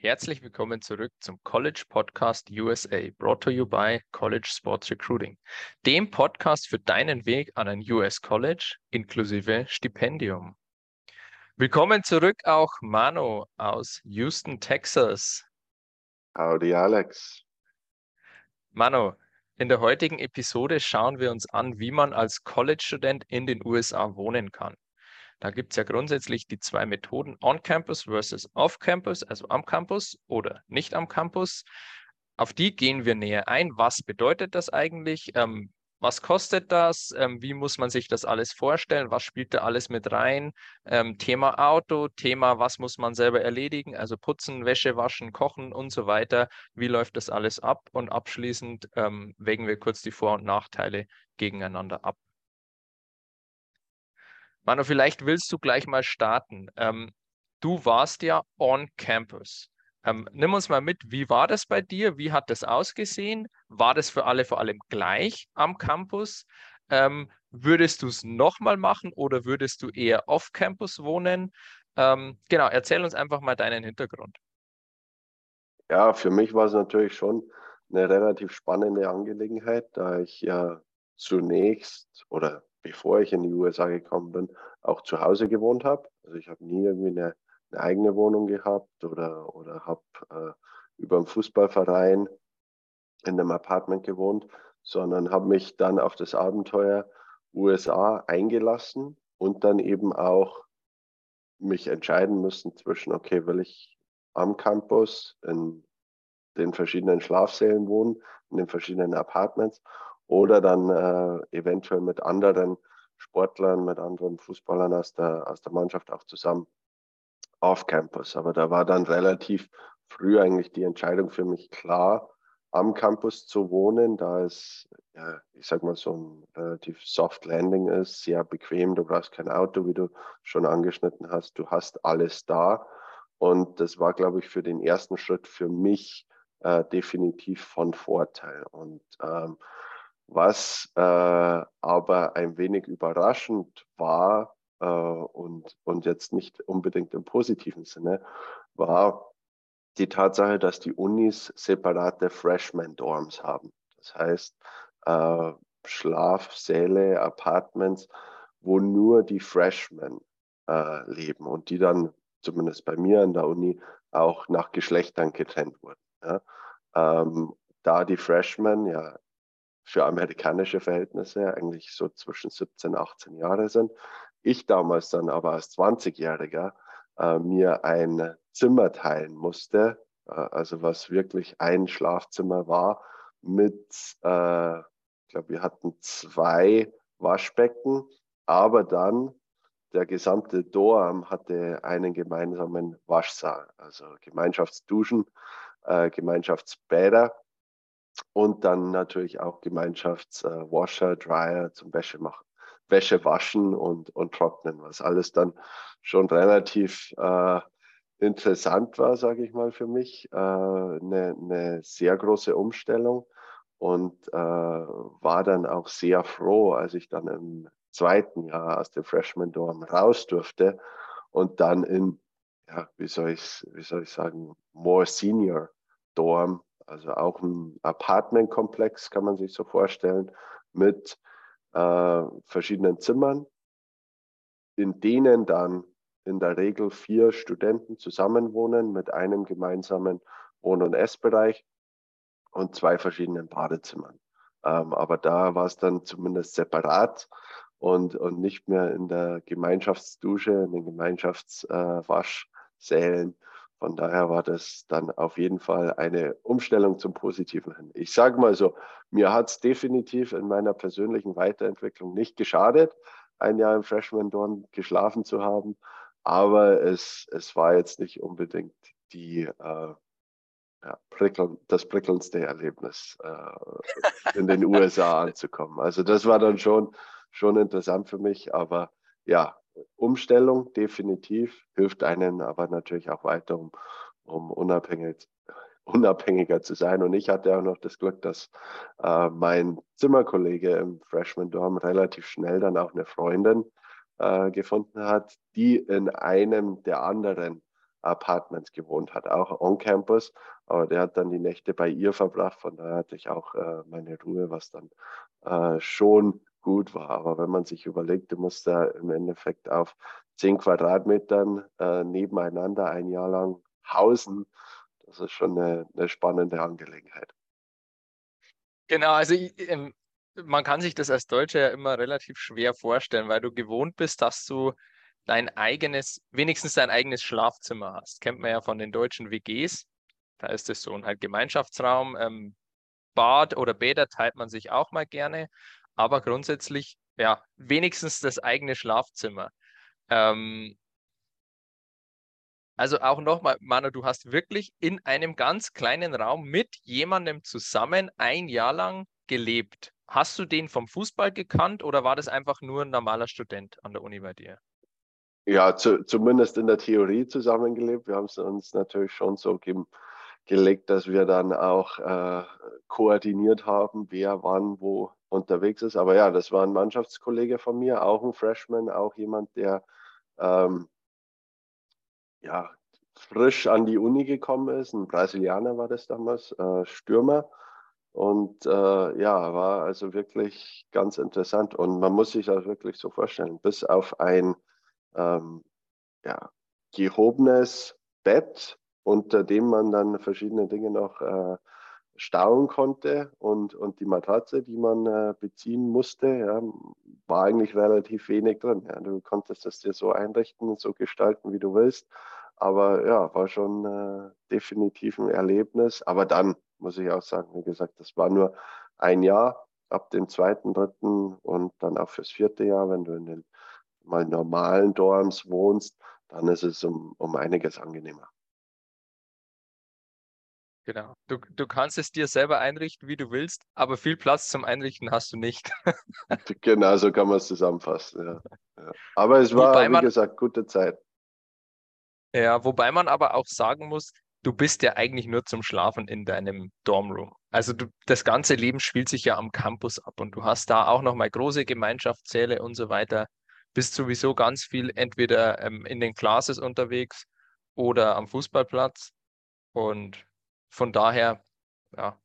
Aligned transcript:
Herzlich 0.00 0.44
willkommen 0.44 0.80
zurück 0.80 1.12
zum 1.18 1.42
College 1.42 1.82
Podcast 1.88 2.50
USA, 2.52 3.10
brought 3.18 3.42
to 3.42 3.50
you 3.50 3.66
by 3.66 4.00
College 4.12 4.46
Sports 4.48 4.92
Recruiting, 4.92 5.36
dem 5.86 6.08
Podcast 6.08 6.68
für 6.68 6.78
deinen 6.78 7.26
Weg 7.26 7.50
an 7.56 7.66
ein 7.66 7.82
US 7.90 8.20
College 8.20 8.76
inklusive 8.90 9.66
Stipendium. 9.66 10.54
Willkommen 11.56 12.04
zurück 12.04 12.36
auch 12.44 12.70
Mano 12.80 13.48
aus 13.56 14.00
Houston, 14.04 14.60
Texas. 14.60 15.44
Howdy, 16.36 16.72
Alex. 16.74 17.42
Mano, 18.70 19.16
in 19.56 19.68
der 19.68 19.80
heutigen 19.80 20.20
Episode 20.20 20.78
schauen 20.78 21.18
wir 21.18 21.32
uns 21.32 21.48
an, 21.48 21.80
wie 21.80 21.90
man 21.90 22.12
als 22.12 22.44
College-Student 22.44 23.24
in 23.26 23.46
den 23.46 23.66
USA 23.66 24.14
wohnen 24.14 24.52
kann. 24.52 24.76
Da 25.40 25.50
gibt 25.50 25.72
es 25.72 25.76
ja 25.76 25.84
grundsätzlich 25.84 26.46
die 26.46 26.58
zwei 26.58 26.84
Methoden 26.86 27.36
On-Campus 27.40 28.02
versus 28.02 28.48
Off-Campus, 28.54 29.22
also 29.22 29.48
am 29.48 29.64
Campus 29.64 30.18
oder 30.26 30.62
nicht 30.66 30.94
am 30.94 31.08
Campus. 31.08 31.64
Auf 32.36 32.52
die 32.52 32.74
gehen 32.74 33.04
wir 33.04 33.14
näher 33.14 33.48
ein. 33.48 33.70
Was 33.76 34.02
bedeutet 34.02 34.54
das 34.54 34.68
eigentlich? 34.68 35.32
Ähm, 35.34 35.72
was 36.00 36.22
kostet 36.22 36.70
das? 36.70 37.12
Ähm, 37.16 37.42
wie 37.42 37.54
muss 37.54 37.78
man 37.78 37.90
sich 37.90 38.06
das 38.06 38.24
alles 38.24 38.52
vorstellen? 38.52 39.10
Was 39.10 39.24
spielt 39.24 39.52
da 39.54 39.58
alles 39.58 39.88
mit 39.88 40.12
rein? 40.12 40.52
Ähm, 40.86 41.18
Thema 41.18 41.58
Auto, 41.58 42.08
Thema, 42.08 42.60
was 42.60 42.78
muss 42.78 42.98
man 42.98 43.14
selber 43.14 43.40
erledigen? 43.40 43.96
Also 43.96 44.16
putzen, 44.16 44.64
Wäsche 44.64 44.96
waschen, 44.96 45.32
kochen 45.32 45.72
und 45.72 45.90
so 45.90 46.06
weiter. 46.06 46.48
Wie 46.74 46.86
läuft 46.86 47.16
das 47.16 47.30
alles 47.30 47.58
ab? 47.58 47.88
Und 47.92 48.10
abschließend 48.10 48.88
ähm, 48.94 49.34
wägen 49.38 49.66
wir 49.66 49.78
kurz 49.78 50.00
die 50.02 50.12
Vor- 50.12 50.34
und 50.34 50.44
Nachteile 50.44 51.06
gegeneinander 51.36 52.04
ab. 52.04 52.16
Manu, 54.68 54.84
vielleicht 54.84 55.24
willst 55.24 55.50
du 55.50 55.56
gleich 55.56 55.86
mal 55.86 56.02
starten. 56.02 56.66
Ähm, 56.76 57.14
du 57.60 57.86
warst 57.86 58.22
ja 58.22 58.42
on 58.58 58.90
campus. 58.98 59.70
Ähm, 60.04 60.28
nimm 60.30 60.52
uns 60.52 60.68
mal 60.68 60.82
mit, 60.82 61.00
wie 61.06 61.26
war 61.30 61.46
das 61.46 61.64
bei 61.64 61.80
dir? 61.80 62.18
Wie 62.18 62.32
hat 62.32 62.50
das 62.50 62.64
ausgesehen? 62.64 63.48
War 63.68 63.94
das 63.94 64.10
für 64.10 64.26
alle 64.26 64.44
vor 64.44 64.58
allem 64.58 64.78
gleich 64.90 65.48
am 65.54 65.78
Campus? 65.78 66.44
Ähm, 66.90 67.30
würdest 67.48 68.02
du 68.02 68.08
es 68.08 68.24
nochmal 68.24 68.76
machen 68.76 69.10
oder 69.14 69.46
würdest 69.46 69.82
du 69.82 69.88
eher 69.88 70.28
off-Campus 70.28 70.98
wohnen? 70.98 71.50
Ähm, 71.96 72.38
genau, 72.50 72.68
erzähl 72.68 73.02
uns 73.02 73.14
einfach 73.14 73.40
mal 73.40 73.56
deinen 73.56 73.84
Hintergrund. 73.84 74.36
Ja, 75.88 76.12
für 76.12 76.28
mich 76.28 76.52
war 76.52 76.66
es 76.66 76.74
natürlich 76.74 77.14
schon 77.16 77.42
eine 77.90 78.06
relativ 78.06 78.52
spannende 78.52 79.08
Angelegenheit, 79.08 79.86
da 79.94 80.20
ich 80.20 80.42
ja 80.42 80.82
zunächst 81.16 82.26
oder 82.28 82.67
bevor 82.82 83.20
ich 83.20 83.32
in 83.32 83.42
die 83.42 83.52
USA 83.52 83.88
gekommen 83.88 84.32
bin, 84.32 84.48
auch 84.82 85.02
zu 85.02 85.20
Hause 85.20 85.48
gewohnt 85.48 85.84
habe. 85.84 86.08
Also 86.24 86.36
ich 86.36 86.48
habe 86.48 86.64
nie 86.64 86.84
irgendwie 86.84 87.08
eine, 87.08 87.34
eine, 87.70 87.80
eigene 87.80 88.14
Wohnung 88.14 88.46
gehabt 88.46 89.04
oder, 89.04 89.54
oder 89.54 89.86
habe 89.86 90.02
äh, 90.30 90.52
über 90.98 91.16
einen 91.16 91.26
Fußballverein 91.26 92.28
in 93.24 93.40
einem 93.40 93.50
Apartment 93.50 94.04
gewohnt, 94.04 94.46
sondern 94.82 95.30
habe 95.30 95.46
mich 95.46 95.76
dann 95.76 95.98
auf 95.98 96.14
das 96.14 96.34
Abenteuer 96.34 97.08
USA 97.54 98.24
eingelassen 98.26 99.16
und 99.38 99.64
dann 99.64 99.78
eben 99.78 100.12
auch 100.12 100.64
mich 101.58 101.88
entscheiden 101.88 102.40
müssen 102.40 102.76
zwischen, 102.76 103.12
okay, 103.12 103.46
will 103.46 103.60
ich 103.60 103.98
am 104.34 104.56
Campus 104.56 105.36
in 105.42 105.84
den 106.56 106.72
verschiedenen 106.72 107.20
Schlafsälen 107.20 107.88
wohnen, 107.88 108.22
in 108.50 108.58
den 108.58 108.68
verschiedenen 108.68 109.14
Apartments 109.14 109.82
oder 110.28 110.60
dann 110.60 110.88
äh, 110.88 111.56
eventuell 111.56 112.00
mit 112.00 112.22
anderen 112.22 112.76
Sportlern, 113.16 113.84
mit 113.84 113.98
anderen 113.98 114.38
Fußballern 114.38 114.94
aus 114.94 115.12
der, 115.14 115.50
aus 115.50 115.60
der 115.60 115.72
Mannschaft 115.72 116.12
auch 116.12 116.24
zusammen 116.24 116.66
auf 117.60 117.86
Campus. 117.86 118.36
Aber 118.36 118.52
da 118.52 118.70
war 118.70 118.84
dann 118.84 119.04
relativ 119.04 119.68
früh 120.08 120.38
eigentlich 120.38 120.72
die 120.72 120.84
Entscheidung 120.84 121.30
für 121.30 121.44
mich 121.44 121.70
klar, 121.70 122.30
am 122.70 122.92
Campus 122.94 123.46
zu 123.46 123.70
wohnen, 123.70 124.16
da 124.16 124.44
es, 124.44 124.88
ja, 125.14 125.40
ich 125.54 125.66
sag 125.66 125.82
mal, 125.82 125.96
so 125.96 126.16
ein 126.16 126.46
relativ 126.54 127.02
soft 127.02 127.46
Landing 127.46 127.88
ist, 127.88 128.22
sehr 128.22 128.44
bequem, 128.44 128.94
du 128.94 129.04
brauchst 129.04 129.32
kein 129.32 129.48
Auto, 129.48 129.86
wie 129.86 129.94
du 129.94 130.10
schon 130.42 130.66
angeschnitten 130.66 131.30
hast, 131.30 131.58
du 131.58 131.66
hast 131.68 132.04
alles 132.04 132.44
da. 132.44 132.86
Und 133.38 133.80
das 133.80 133.98
war, 133.98 134.12
glaube 134.12 134.40
ich, 134.40 134.48
für 134.48 134.62
den 134.62 134.82
ersten 134.82 135.16
Schritt 135.16 135.46
für 135.46 135.68
mich 135.68 136.26
äh, 136.60 136.84
definitiv 136.84 137.64
von 137.64 137.94
Vorteil. 137.94 138.64
Und 138.70 139.02
ähm, 139.22 139.56
was 140.28 140.90
äh, 140.94 141.00
aber 141.00 142.36
ein 142.36 142.56
wenig 142.58 142.86
überraschend 142.86 143.86
war 143.96 144.54
äh, 144.80 144.86
und, 144.86 145.76
und 145.84 146.04
jetzt 146.04 146.32
nicht 146.32 146.60
unbedingt 146.60 147.14
im 147.14 147.24
positiven 147.24 147.84
Sinne, 147.84 148.22
war 148.74 149.32
die 149.96 150.08
Tatsache, 150.08 150.58
dass 150.58 150.78
die 150.78 150.92
Unis 150.92 151.52
separate 151.56 152.30
Freshman-Dorms 152.30 153.42
haben. 153.42 153.72
Das 153.96 154.14
heißt, 154.14 154.56
äh, 155.06 155.52
Schlafsäle, 155.84 157.20
Apartments, 157.20 158.08
wo 158.60 158.78
nur 158.78 159.22
die 159.22 159.40
Freshmen 159.40 160.20
äh, 160.68 161.10
leben 161.10 161.46
und 161.46 161.70
die 161.70 161.78
dann 161.78 162.12
zumindest 162.42 162.84
bei 162.84 162.96
mir 162.96 163.22
an 163.22 163.32
der 163.32 163.46
Uni 163.46 163.80
auch 164.10 164.48
nach 164.48 164.72
Geschlechtern 164.72 165.32
getrennt 165.32 165.82
wurden. 165.82 166.00
Ja. 166.22 166.40
Ähm, 166.94 167.54
da 167.82 168.04
die 168.04 168.16
Freshmen 168.16 168.86
ja 168.86 169.18
für 169.88 170.04
amerikanische 170.04 170.80
Verhältnisse 170.80 171.54
eigentlich 171.56 171.92
so 171.94 172.10
zwischen 172.10 172.50
17 172.50 172.90
und 172.90 172.98
18 172.98 173.36
Jahre 173.36 173.70
sind. 173.70 173.90
Ich 174.42 174.66
damals 174.66 175.08
dann 175.08 175.30
aber 175.30 175.52
als 175.52 175.76
20-Jähriger 175.78 176.72
äh, 177.18 177.38
mir 177.38 177.86
ein 177.86 178.36
Zimmer 178.52 178.92
teilen 178.92 179.34
musste, 179.34 179.98
äh, 180.26 180.32
also 180.32 180.82
was 180.82 181.10
wirklich 181.10 181.58
ein 181.58 181.88
Schlafzimmer 181.88 182.68
war 182.68 183.02
mit, 183.40 183.80
äh, 184.22 184.78
ich 184.78 185.28
glaube, 185.28 185.48
wir 185.48 185.62
hatten 185.62 185.94
zwei 186.00 186.92
Waschbecken, 187.16 188.04
aber 188.44 188.84
dann 188.84 189.34
der 189.94 190.04
gesamte 190.04 190.64
Dorm 190.64 191.30
hatte 191.30 191.82
einen 191.82 192.12
gemeinsamen 192.12 192.98
Waschsaal, 193.06 193.70
also 193.78 194.04
Gemeinschaftsduschen, 194.20 195.24
äh, 195.84 196.10
Gemeinschaftsbäder 196.10 197.32
und 198.32 198.64
dann 198.64 198.90
natürlich 198.90 199.40
auch 199.40 199.60
Gemeinschaftswasher, 199.60 201.12
äh, 201.12 201.16
Dryer 201.16 201.72
zum 201.72 201.92
Wäsche 201.92 202.18
machen, 202.18 202.44
Wäsche 202.88 203.24
waschen 203.24 203.74
und, 203.74 204.10
und 204.14 204.34
trocknen, 204.34 204.80
was 204.80 205.00
alles 205.00 205.32
dann 205.32 205.52
schon 206.02 206.26
relativ 206.26 207.12
äh, 207.16 207.60
interessant 208.18 208.98
war, 208.98 209.16
sage 209.16 209.44
ich 209.44 209.52
mal 209.52 209.72
für 209.72 209.86
mich. 209.86 210.28
Eine 210.32 211.00
äh, 211.00 211.42
ne 211.42 211.80
sehr 211.82 212.16
große 212.16 212.54
Umstellung 212.56 213.26
und 213.78 214.28
äh, 214.28 214.36
war 214.36 215.44
dann 215.44 215.66
auch 215.66 215.88
sehr 215.88 216.24
froh, 216.24 216.72
als 216.72 216.94
ich 216.94 217.08
dann 217.08 217.28
im 217.28 217.68
zweiten 217.90 218.44
Jahr 218.44 218.78
aus 218.78 218.90
dem 218.90 219.04
Freshman 219.04 219.52
Dorm 219.52 219.82
raus 219.82 220.26
durfte 220.26 220.78
und 221.30 221.60
dann 221.60 221.84
in, 221.84 222.20
ja, 222.68 222.88
wie 222.96 223.08
soll 223.08 223.30
ich, 223.30 223.66
wie 223.72 223.82
soll 223.82 224.02
ich 224.02 224.10
sagen, 224.10 224.54
more 224.72 225.06
senior 225.06 225.70
Dorm 226.14 226.62
also 226.88 227.12
auch 227.12 227.40
ein 227.42 227.78
Apartmentkomplex 227.82 229.10
kann 229.10 229.24
man 229.24 229.36
sich 229.36 229.52
so 229.52 229.64
vorstellen 229.64 230.30
mit 230.72 231.18
äh, 231.72 232.22
verschiedenen 232.46 232.98
Zimmern, 232.98 233.46
in 234.76 235.00
denen 235.00 235.44
dann 235.46 235.84
in 236.24 236.40
der 236.40 236.56
Regel 236.56 236.90
vier 236.90 237.32
Studenten 237.32 237.98
zusammenwohnen 237.98 238.92
mit 238.92 239.12
einem 239.12 239.44
gemeinsamen 239.44 240.20
Wohn- 240.60 240.82
und 240.82 240.94
Essbereich 240.94 241.64
und 242.50 242.74
zwei 242.74 242.98
verschiedenen 242.98 243.46
Badezimmern. 243.48 244.18
Ähm, 244.64 244.92
aber 244.92 245.18
da 245.18 245.54
war 245.54 245.66
es 245.66 245.76
dann 245.76 246.04
zumindest 246.04 246.54
separat 246.54 247.28
und, 247.78 248.16
und 248.16 248.40
nicht 248.40 248.68
mehr 248.68 248.92
in 248.92 249.08
der 249.08 249.40
Gemeinschaftsdusche, 249.46 250.52
in 250.52 250.72
den 250.72 250.84
Gemeinschaftswaschsälen. 250.84 253.30
Äh, 253.30 253.34
von 253.78 253.96
daher 253.96 254.28
war 254.28 254.42
das 254.42 254.86
dann 254.88 255.10
auf 255.12 255.38
jeden 255.38 255.60
Fall 255.60 255.94
eine 255.94 256.34
Umstellung 256.42 256.98
zum 256.98 257.14
Positiven 257.14 257.74
hin. 257.76 257.90
Ich 257.94 258.12
sage 258.12 258.40
mal 258.40 258.54
so, 258.54 258.74
mir 259.10 259.32
hat 259.32 259.50
es 259.50 259.60
definitiv 259.60 260.32
in 260.32 260.48
meiner 260.48 260.74
persönlichen 260.74 261.36
Weiterentwicklung 261.36 262.12
nicht 262.12 262.36
geschadet, 262.36 262.92
ein 263.38 263.58
Jahr 263.58 263.76
im 263.76 263.84
Freshman 263.84 264.30
Dorm 264.30 264.64
geschlafen 264.72 265.24
zu 265.24 265.42
haben, 265.42 265.76
aber 266.24 266.82
es, 266.82 267.26
es 267.30 267.54
war 267.54 267.76
jetzt 267.76 268.00
nicht 268.00 268.20
unbedingt 268.20 268.74
die, 269.12 269.42
äh, 269.42 269.94
ja, 270.84 270.98
prickeln, 271.10 271.58
das 271.68 271.88
prickelndste 271.88 272.40
Erlebnis, 272.40 273.16
äh, 273.22 274.38
in 274.38 274.46
den 274.48 274.64
USA 274.64 275.22
anzukommen. 275.22 275.78
Also 275.80 276.02
das 276.02 276.26
war 276.26 276.38
dann 276.38 276.58
schon, 276.58 276.94
schon 277.30 277.56
interessant 277.56 278.08
für 278.08 278.18
mich, 278.18 278.54
aber 278.54 278.90
ja, 279.24 279.56
Umstellung 279.96 280.72
definitiv, 280.72 281.64
hilft 281.74 282.02
einen 282.02 282.40
aber 282.40 282.68
natürlich 282.68 283.10
auch 283.10 283.24
weiter, 283.24 283.58
um, 283.58 283.72
um 284.24 284.50
unabhängig, 284.50 285.28
unabhängiger 285.84 286.60
zu 286.62 286.74
sein. 286.74 287.02
Und 287.02 287.14
ich 287.14 287.28
hatte 287.28 287.56
auch 287.56 287.62
noch 287.62 287.78
das 287.78 287.98
Glück, 287.98 288.22
dass 288.22 288.50
äh, 289.02 289.28
mein 289.30 289.78
Zimmerkollege 289.96 290.76
im 290.76 291.00
Freshman 291.06 291.50
Dorm 291.50 291.78
relativ 291.78 292.26
schnell 292.26 292.60
dann 292.60 292.76
auch 292.76 292.92
eine 292.92 293.06
Freundin 293.06 293.64
äh, 294.18 294.50
gefunden 294.50 295.04
hat, 295.04 295.34
die 295.54 295.76
in 295.76 296.08
einem 296.08 296.82
der 296.82 297.02
anderen 297.02 297.62
Apartments 298.02 298.72
gewohnt 298.72 299.14
hat, 299.14 299.28
auch 299.28 299.60
on 299.60 299.78
Campus. 299.78 300.32
Aber 300.66 300.86
der 300.86 301.00
hat 301.00 301.16
dann 301.16 301.30
die 301.30 301.38
Nächte 301.38 301.72
bei 301.72 301.88
ihr 301.88 302.12
verbracht. 302.12 302.60
Von 302.60 302.76
daher 302.76 302.96
hatte 302.96 303.16
ich 303.16 303.28
auch 303.28 303.54
äh, 303.54 303.82
meine 303.86 304.18
Ruhe, 304.22 304.50
was 304.50 304.70
dann 304.70 304.90
äh, 305.44 305.80
schon 305.80 306.40
gut 306.68 306.94
war. 306.94 307.08
Aber 307.08 307.38
wenn 307.38 307.48
man 307.48 307.64
sich 307.64 307.86
überlegt, 307.86 308.30
du 308.30 308.36
musst 308.36 308.66
da 308.66 308.84
im 308.84 309.10
Endeffekt 309.10 309.70
auf 309.70 309.96
zehn 310.36 310.58
Quadratmetern 310.58 311.64
äh, 311.78 312.04
nebeneinander 312.04 312.90
ein 312.90 313.08
Jahr 313.08 313.30
lang 313.30 313.56
hausen, 313.90 314.46
das 315.06 315.18
ist 315.18 315.32
schon 315.32 315.58
eine, 315.58 315.88
eine 315.96 316.10
spannende 316.10 316.60
Angelegenheit. 316.60 317.32
Genau, 318.86 319.12
also 319.12 319.34
ähm, 319.34 319.94
man 320.34 320.62
kann 320.62 320.82
sich 320.82 320.94
das 320.94 321.08
als 321.08 321.26
Deutscher 321.26 321.60
ja 321.60 321.68
immer 321.68 321.98
relativ 321.98 322.36
schwer 322.36 322.74
vorstellen, 322.74 323.30
weil 323.30 323.40
du 323.40 323.50
gewohnt 323.50 323.96
bist, 323.96 324.20
dass 324.20 324.44
du 324.44 324.74
dein 325.24 325.48
eigenes, 325.56 326.20
wenigstens 326.32 326.74
dein 326.74 326.90
eigenes 326.90 327.22
Schlafzimmer 327.22 327.94
hast. 327.94 328.20
Kennt 328.20 328.40
man 328.40 328.50
ja 328.50 328.60
von 328.60 328.78
den 328.78 328.92
deutschen 328.92 329.30
WGs. 329.30 329.86
Da 330.36 330.48
ist 330.48 330.68
es 330.68 330.82
so 330.82 330.94
ein 330.94 331.06
halt 331.06 331.22
Gemeinschaftsraum. 331.22 332.14
Ähm, 332.20 332.54
Bad 333.14 333.56
oder 333.56 333.72
Bäder 333.72 334.06
teilt 334.06 334.36
man 334.36 334.50
sich 334.50 334.70
auch 334.70 334.92
mal 334.92 335.06
gerne, 335.06 335.48
aber 335.98 336.20
grundsätzlich, 336.20 336.96
ja, 337.16 337.42
wenigstens 337.56 338.20
das 338.20 338.38
eigene 338.38 338.76
Schlafzimmer. 338.76 339.50
Ähm, 340.08 340.78
also 342.76 343.00
auch 343.00 343.20
nochmal, 343.20 343.56
Manu, 343.60 343.90
du 343.90 344.04
hast 344.04 344.30
wirklich 344.30 344.72
in 344.78 345.04
einem 345.04 345.34
ganz 345.34 345.72
kleinen 345.72 346.14
Raum 346.14 346.44
mit 346.44 346.76
jemandem 346.84 347.42
zusammen 347.42 348.10
ein 348.16 348.48
Jahr 348.48 348.72
lang 348.72 349.06
gelebt. 349.26 349.92
Hast 350.06 350.38
du 350.38 350.44
den 350.44 350.68
vom 350.68 350.86
Fußball 350.86 351.32
gekannt 351.32 351.82
oder 351.82 352.04
war 352.04 352.14
das 352.14 352.28
einfach 352.28 352.62
nur 352.62 352.82
ein 352.82 352.90
normaler 352.90 353.26
Student 353.26 353.76
an 353.82 353.92
der 353.92 354.02
Uni 354.02 354.20
bei 354.20 354.32
dir? 354.32 354.58
Ja, 355.46 355.74
zu, 355.74 356.04
zumindest 356.04 356.58
in 356.58 356.68
der 356.68 356.78
Theorie 356.78 357.26
zusammengelebt. 357.26 358.06
Wir 358.06 358.14
haben 358.14 358.26
es 358.26 358.38
uns 358.38 358.72
natürlich 358.72 359.12
schon 359.12 359.36
so 359.36 359.58
ge 359.58 359.74
gelegt, 360.46 360.88
dass 360.88 361.06
wir 361.06 361.26
dann 361.26 361.52
auch 361.52 361.98
äh, 361.98 362.44
koordiniert 362.88 363.66
haben, 363.66 364.08
wer 364.10 364.42
wann 364.42 364.80
wo 364.80 365.12
unterwegs 365.28 365.82
ist. 365.82 365.96
Aber 365.96 366.14
ja, 366.14 366.30
das 366.30 366.52
war 366.52 366.64
ein 366.64 366.72
Mannschaftskollege 366.72 367.58
von 367.58 367.78
mir, 367.78 368.02
auch 368.02 368.24
ein 368.24 368.32
Freshman, 368.32 368.90
auch 368.90 369.16
jemand, 369.16 369.54
der 369.56 369.84
ähm, 370.38 370.88
ja, 372.40 372.70
frisch 373.14 373.66
an 373.66 373.86
die 373.86 373.98
Uni 373.98 374.24
gekommen 374.24 374.80
ist. 374.80 374.94
Ein 374.94 375.06
Brasilianer 375.06 375.76
war 375.76 375.88
das 375.88 376.06
damals, 376.06 376.52
äh, 376.52 376.84
Stürmer. 376.86 377.48
Und 378.12 378.66
äh, 378.66 379.20
ja, 379.20 379.54
war 379.54 379.84
also 379.84 380.12
wirklich 380.12 380.86
ganz 380.92 381.18
interessant. 381.18 381.74
Und 381.74 382.00
man 382.00 382.12
muss 382.12 382.32
sich 382.32 382.46
das 382.46 382.64
wirklich 382.64 382.96
so 382.96 383.10
vorstellen, 383.10 383.60
bis 383.60 383.84
auf 383.84 384.18
ein 384.18 384.56
ähm, 385.14 385.64
ja, 386.24 386.50
gehobenes 386.92 387.96
Bett, 388.24 388.78
unter 389.04 389.44
dem 389.44 389.68
man 389.68 389.92
dann 389.92 390.18
verschiedene 390.18 390.66
Dinge 390.68 390.90
noch 390.90 391.20
äh, 391.20 391.56
stauen 392.18 392.66
konnte 392.66 393.30
und, 393.38 393.74
und 393.74 394.00
die 394.00 394.04
Matratze, 394.04 394.62
die 394.62 394.76
man 394.76 395.06
äh, 395.06 395.34
beziehen 395.38 395.88
musste, 395.88 396.26
ja, 396.26 396.62
war 397.26 397.44
eigentlich 397.44 397.74
relativ 397.76 398.28
wenig 398.28 398.58
drin. 398.58 398.82
Ja. 398.86 399.00
Du 399.00 399.20
konntest 399.20 399.64
das 399.64 399.78
dir 399.78 399.92
so 399.92 400.12
einrichten, 400.12 400.76
so 400.78 400.92
gestalten, 400.92 401.52
wie 401.52 401.58
du 401.58 401.74
willst. 401.74 402.08
Aber 402.56 403.06
ja, 403.06 403.32
war 403.34 403.46
schon 403.46 403.84
äh, 403.84 404.30
definitiv 404.50 405.18
ein 405.18 405.30
Erlebnis. 405.30 406.02
Aber 406.02 406.26
dann 406.26 406.56
muss 406.78 406.98
ich 406.98 407.08
auch 407.10 407.22
sagen, 407.22 407.48
wie 407.54 407.62
gesagt, 407.62 408.00
das 408.00 408.16
war 408.16 408.28
nur 408.28 408.52
ein 408.98 409.22
Jahr 409.22 409.68
ab 409.88 410.10
dem 410.10 410.28
zweiten, 410.28 410.74
dritten 410.74 411.36
und 411.42 411.72
dann 411.78 411.96
auch 411.98 412.10
fürs 412.10 412.30
vierte 412.30 412.64
Jahr, 412.64 412.90
wenn 412.90 413.04
du 413.04 413.12
in 413.12 413.26
den 413.26 413.44
mal 414.02 414.24
normalen 414.24 414.92
Dorms 414.94 415.48
wohnst, 415.48 415.96
dann 416.28 416.48
ist 416.48 416.64
es 416.64 416.82
um, 416.82 417.14
um 417.18 417.36
einiges 417.36 417.78
angenehmer. 417.78 418.28
Genau. 420.88 421.12
Du, 421.26 421.36
du 421.50 421.66
kannst 421.66 421.98
es 421.98 422.12
dir 422.12 422.26
selber 422.28 422.60
einrichten, 422.60 423.08
wie 423.08 423.18
du 423.18 423.30
willst, 423.30 423.62
aber 423.74 423.98
viel 423.98 424.16
Platz 424.16 424.48
zum 424.48 424.64
Einrichten 424.64 425.10
hast 425.10 425.30
du 425.30 425.36
nicht. 425.36 425.70
genau, 426.62 426.96
so 426.96 427.12
kann 427.12 427.28
man 427.28 427.36
es 427.36 427.46
zusammenfassen. 427.46 428.24
Ja. 428.24 428.40
Ja. 428.78 428.92
Aber 429.14 429.38
es 429.38 429.54
war, 429.54 429.68
wobei 429.68 429.90
wie 429.90 430.00
gesagt, 430.00 430.38
gute 430.38 430.64
Zeit. 430.64 430.96
Ja, 432.34 432.64
wobei 432.64 432.90
man 432.90 433.06
aber 433.06 433.34
auch 433.34 433.44
sagen 433.44 433.88
muss, 433.88 434.12
du 434.42 434.54
bist 434.54 434.82
ja 434.82 434.96
eigentlich 434.96 435.26
nur 435.26 435.44
zum 435.44 435.62
Schlafen 435.62 436.08
in 436.08 436.24
deinem 436.24 436.72
Dormroom. 436.84 437.34
Also 437.50 437.74
du, 437.74 437.88
das 438.06 438.24
ganze 438.24 438.54
Leben 438.54 438.80
spielt 438.80 439.10
sich 439.10 439.26
ja 439.26 439.36
am 439.36 439.52
Campus 439.52 439.98
ab 439.98 440.18
und 440.18 440.36
du 440.36 440.44
hast 440.44 440.70
da 440.70 440.86
auch 440.86 441.02
nochmal 441.02 441.28
große 441.28 441.66
Gemeinschaftssäle 441.66 442.62
und 442.62 442.74
so 442.74 442.88
weiter. 442.88 443.26
Bist 443.74 443.92
sowieso 443.92 444.34
ganz 444.34 444.64
viel 444.64 444.90
entweder 444.94 445.62
ähm, 445.62 445.84
in 445.84 446.00
den 446.00 446.14
Classes 446.14 446.58
unterwegs 446.58 447.26
oder 447.74 448.16
am 448.16 448.26
Fußballplatz. 448.26 449.10
Und 449.74 450.26
von 450.68 450.92
daher, 450.92 451.42
ja. 451.96 452.20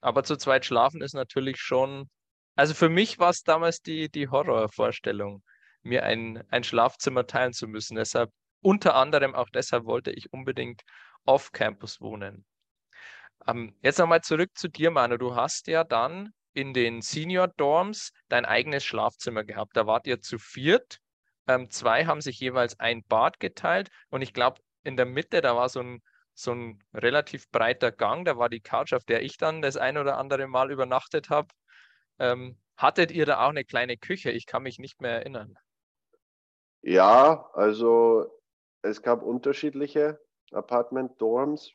Aber 0.00 0.24
zu 0.24 0.36
zweit 0.36 0.64
schlafen 0.64 1.00
ist 1.00 1.14
natürlich 1.14 1.60
schon, 1.60 2.10
also 2.56 2.74
für 2.74 2.88
mich 2.88 3.18
war 3.18 3.30
es 3.30 3.42
damals 3.42 3.80
die, 3.82 4.10
die 4.10 4.28
Horrorvorstellung, 4.28 5.42
mir 5.82 6.04
ein, 6.04 6.42
ein 6.50 6.64
Schlafzimmer 6.64 7.26
teilen 7.26 7.52
zu 7.52 7.68
müssen. 7.68 7.96
Deshalb, 7.96 8.30
unter 8.60 8.94
anderem 8.94 9.34
auch 9.34 9.48
deshalb 9.50 9.84
wollte 9.84 10.10
ich 10.10 10.32
unbedingt 10.32 10.82
off-Campus 11.24 12.00
wohnen. 12.00 12.44
Ähm, 13.46 13.76
jetzt 13.80 13.98
nochmal 13.98 14.22
zurück 14.22 14.50
zu 14.54 14.68
dir, 14.68 14.90
Manu. 14.90 15.16
Du 15.16 15.34
hast 15.34 15.66
ja 15.66 15.84
dann 15.84 16.32
in 16.52 16.74
den 16.74 17.00
Senior 17.02 17.48
Dorms 17.48 18.12
dein 18.28 18.44
eigenes 18.44 18.84
Schlafzimmer 18.84 19.44
gehabt. 19.44 19.76
Da 19.76 19.86
wart 19.86 20.06
ihr 20.06 20.20
zu 20.20 20.38
viert. 20.38 20.98
Ähm, 21.48 21.70
zwei 21.70 22.06
haben 22.06 22.20
sich 22.20 22.38
jeweils 22.38 22.78
ein 22.78 23.02
Bad 23.08 23.40
geteilt 23.40 23.90
und 24.10 24.22
ich 24.22 24.32
glaube, 24.32 24.60
in 24.84 24.96
der 24.96 25.06
Mitte, 25.06 25.40
da 25.40 25.56
war 25.56 25.68
so 25.68 25.80
ein 25.80 26.02
so 26.34 26.52
ein 26.52 26.82
relativ 26.94 27.50
breiter 27.50 27.92
Gang. 27.92 28.24
Da 28.24 28.36
war 28.36 28.48
die 28.48 28.60
Couch, 28.60 28.92
auf 28.92 29.04
der 29.04 29.22
ich 29.22 29.36
dann 29.36 29.62
das 29.62 29.76
ein 29.76 29.98
oder 29.98 30.18
andere 30.18 30.46
Mal 30.46 30.70
übernachtet 30.70 31.30
habe. 31.30 31.48
Ähm, 32.18 32.58
hattet 32.76 33.10
ihr 33.10 33.26
da 33.26 33.44
auch 33.44 33.50
eine 33.50 33.64
kleine 33.64 33.96
Küche? 33.96 34.30
Ich 34.30 34.46
kann 34.46 34.62
mich 34.62 34.78
nicht 34.78 35.00
mehr 35.00 35.12
erinnern. 35.12 35.56
Ja, 36.82 37.48
also 37.52 38.26
es 38.82 39.02
gab 39.02 39.22
unterschiedliche 39.22 40.20
Apartment-Dorms. 40.52 41.72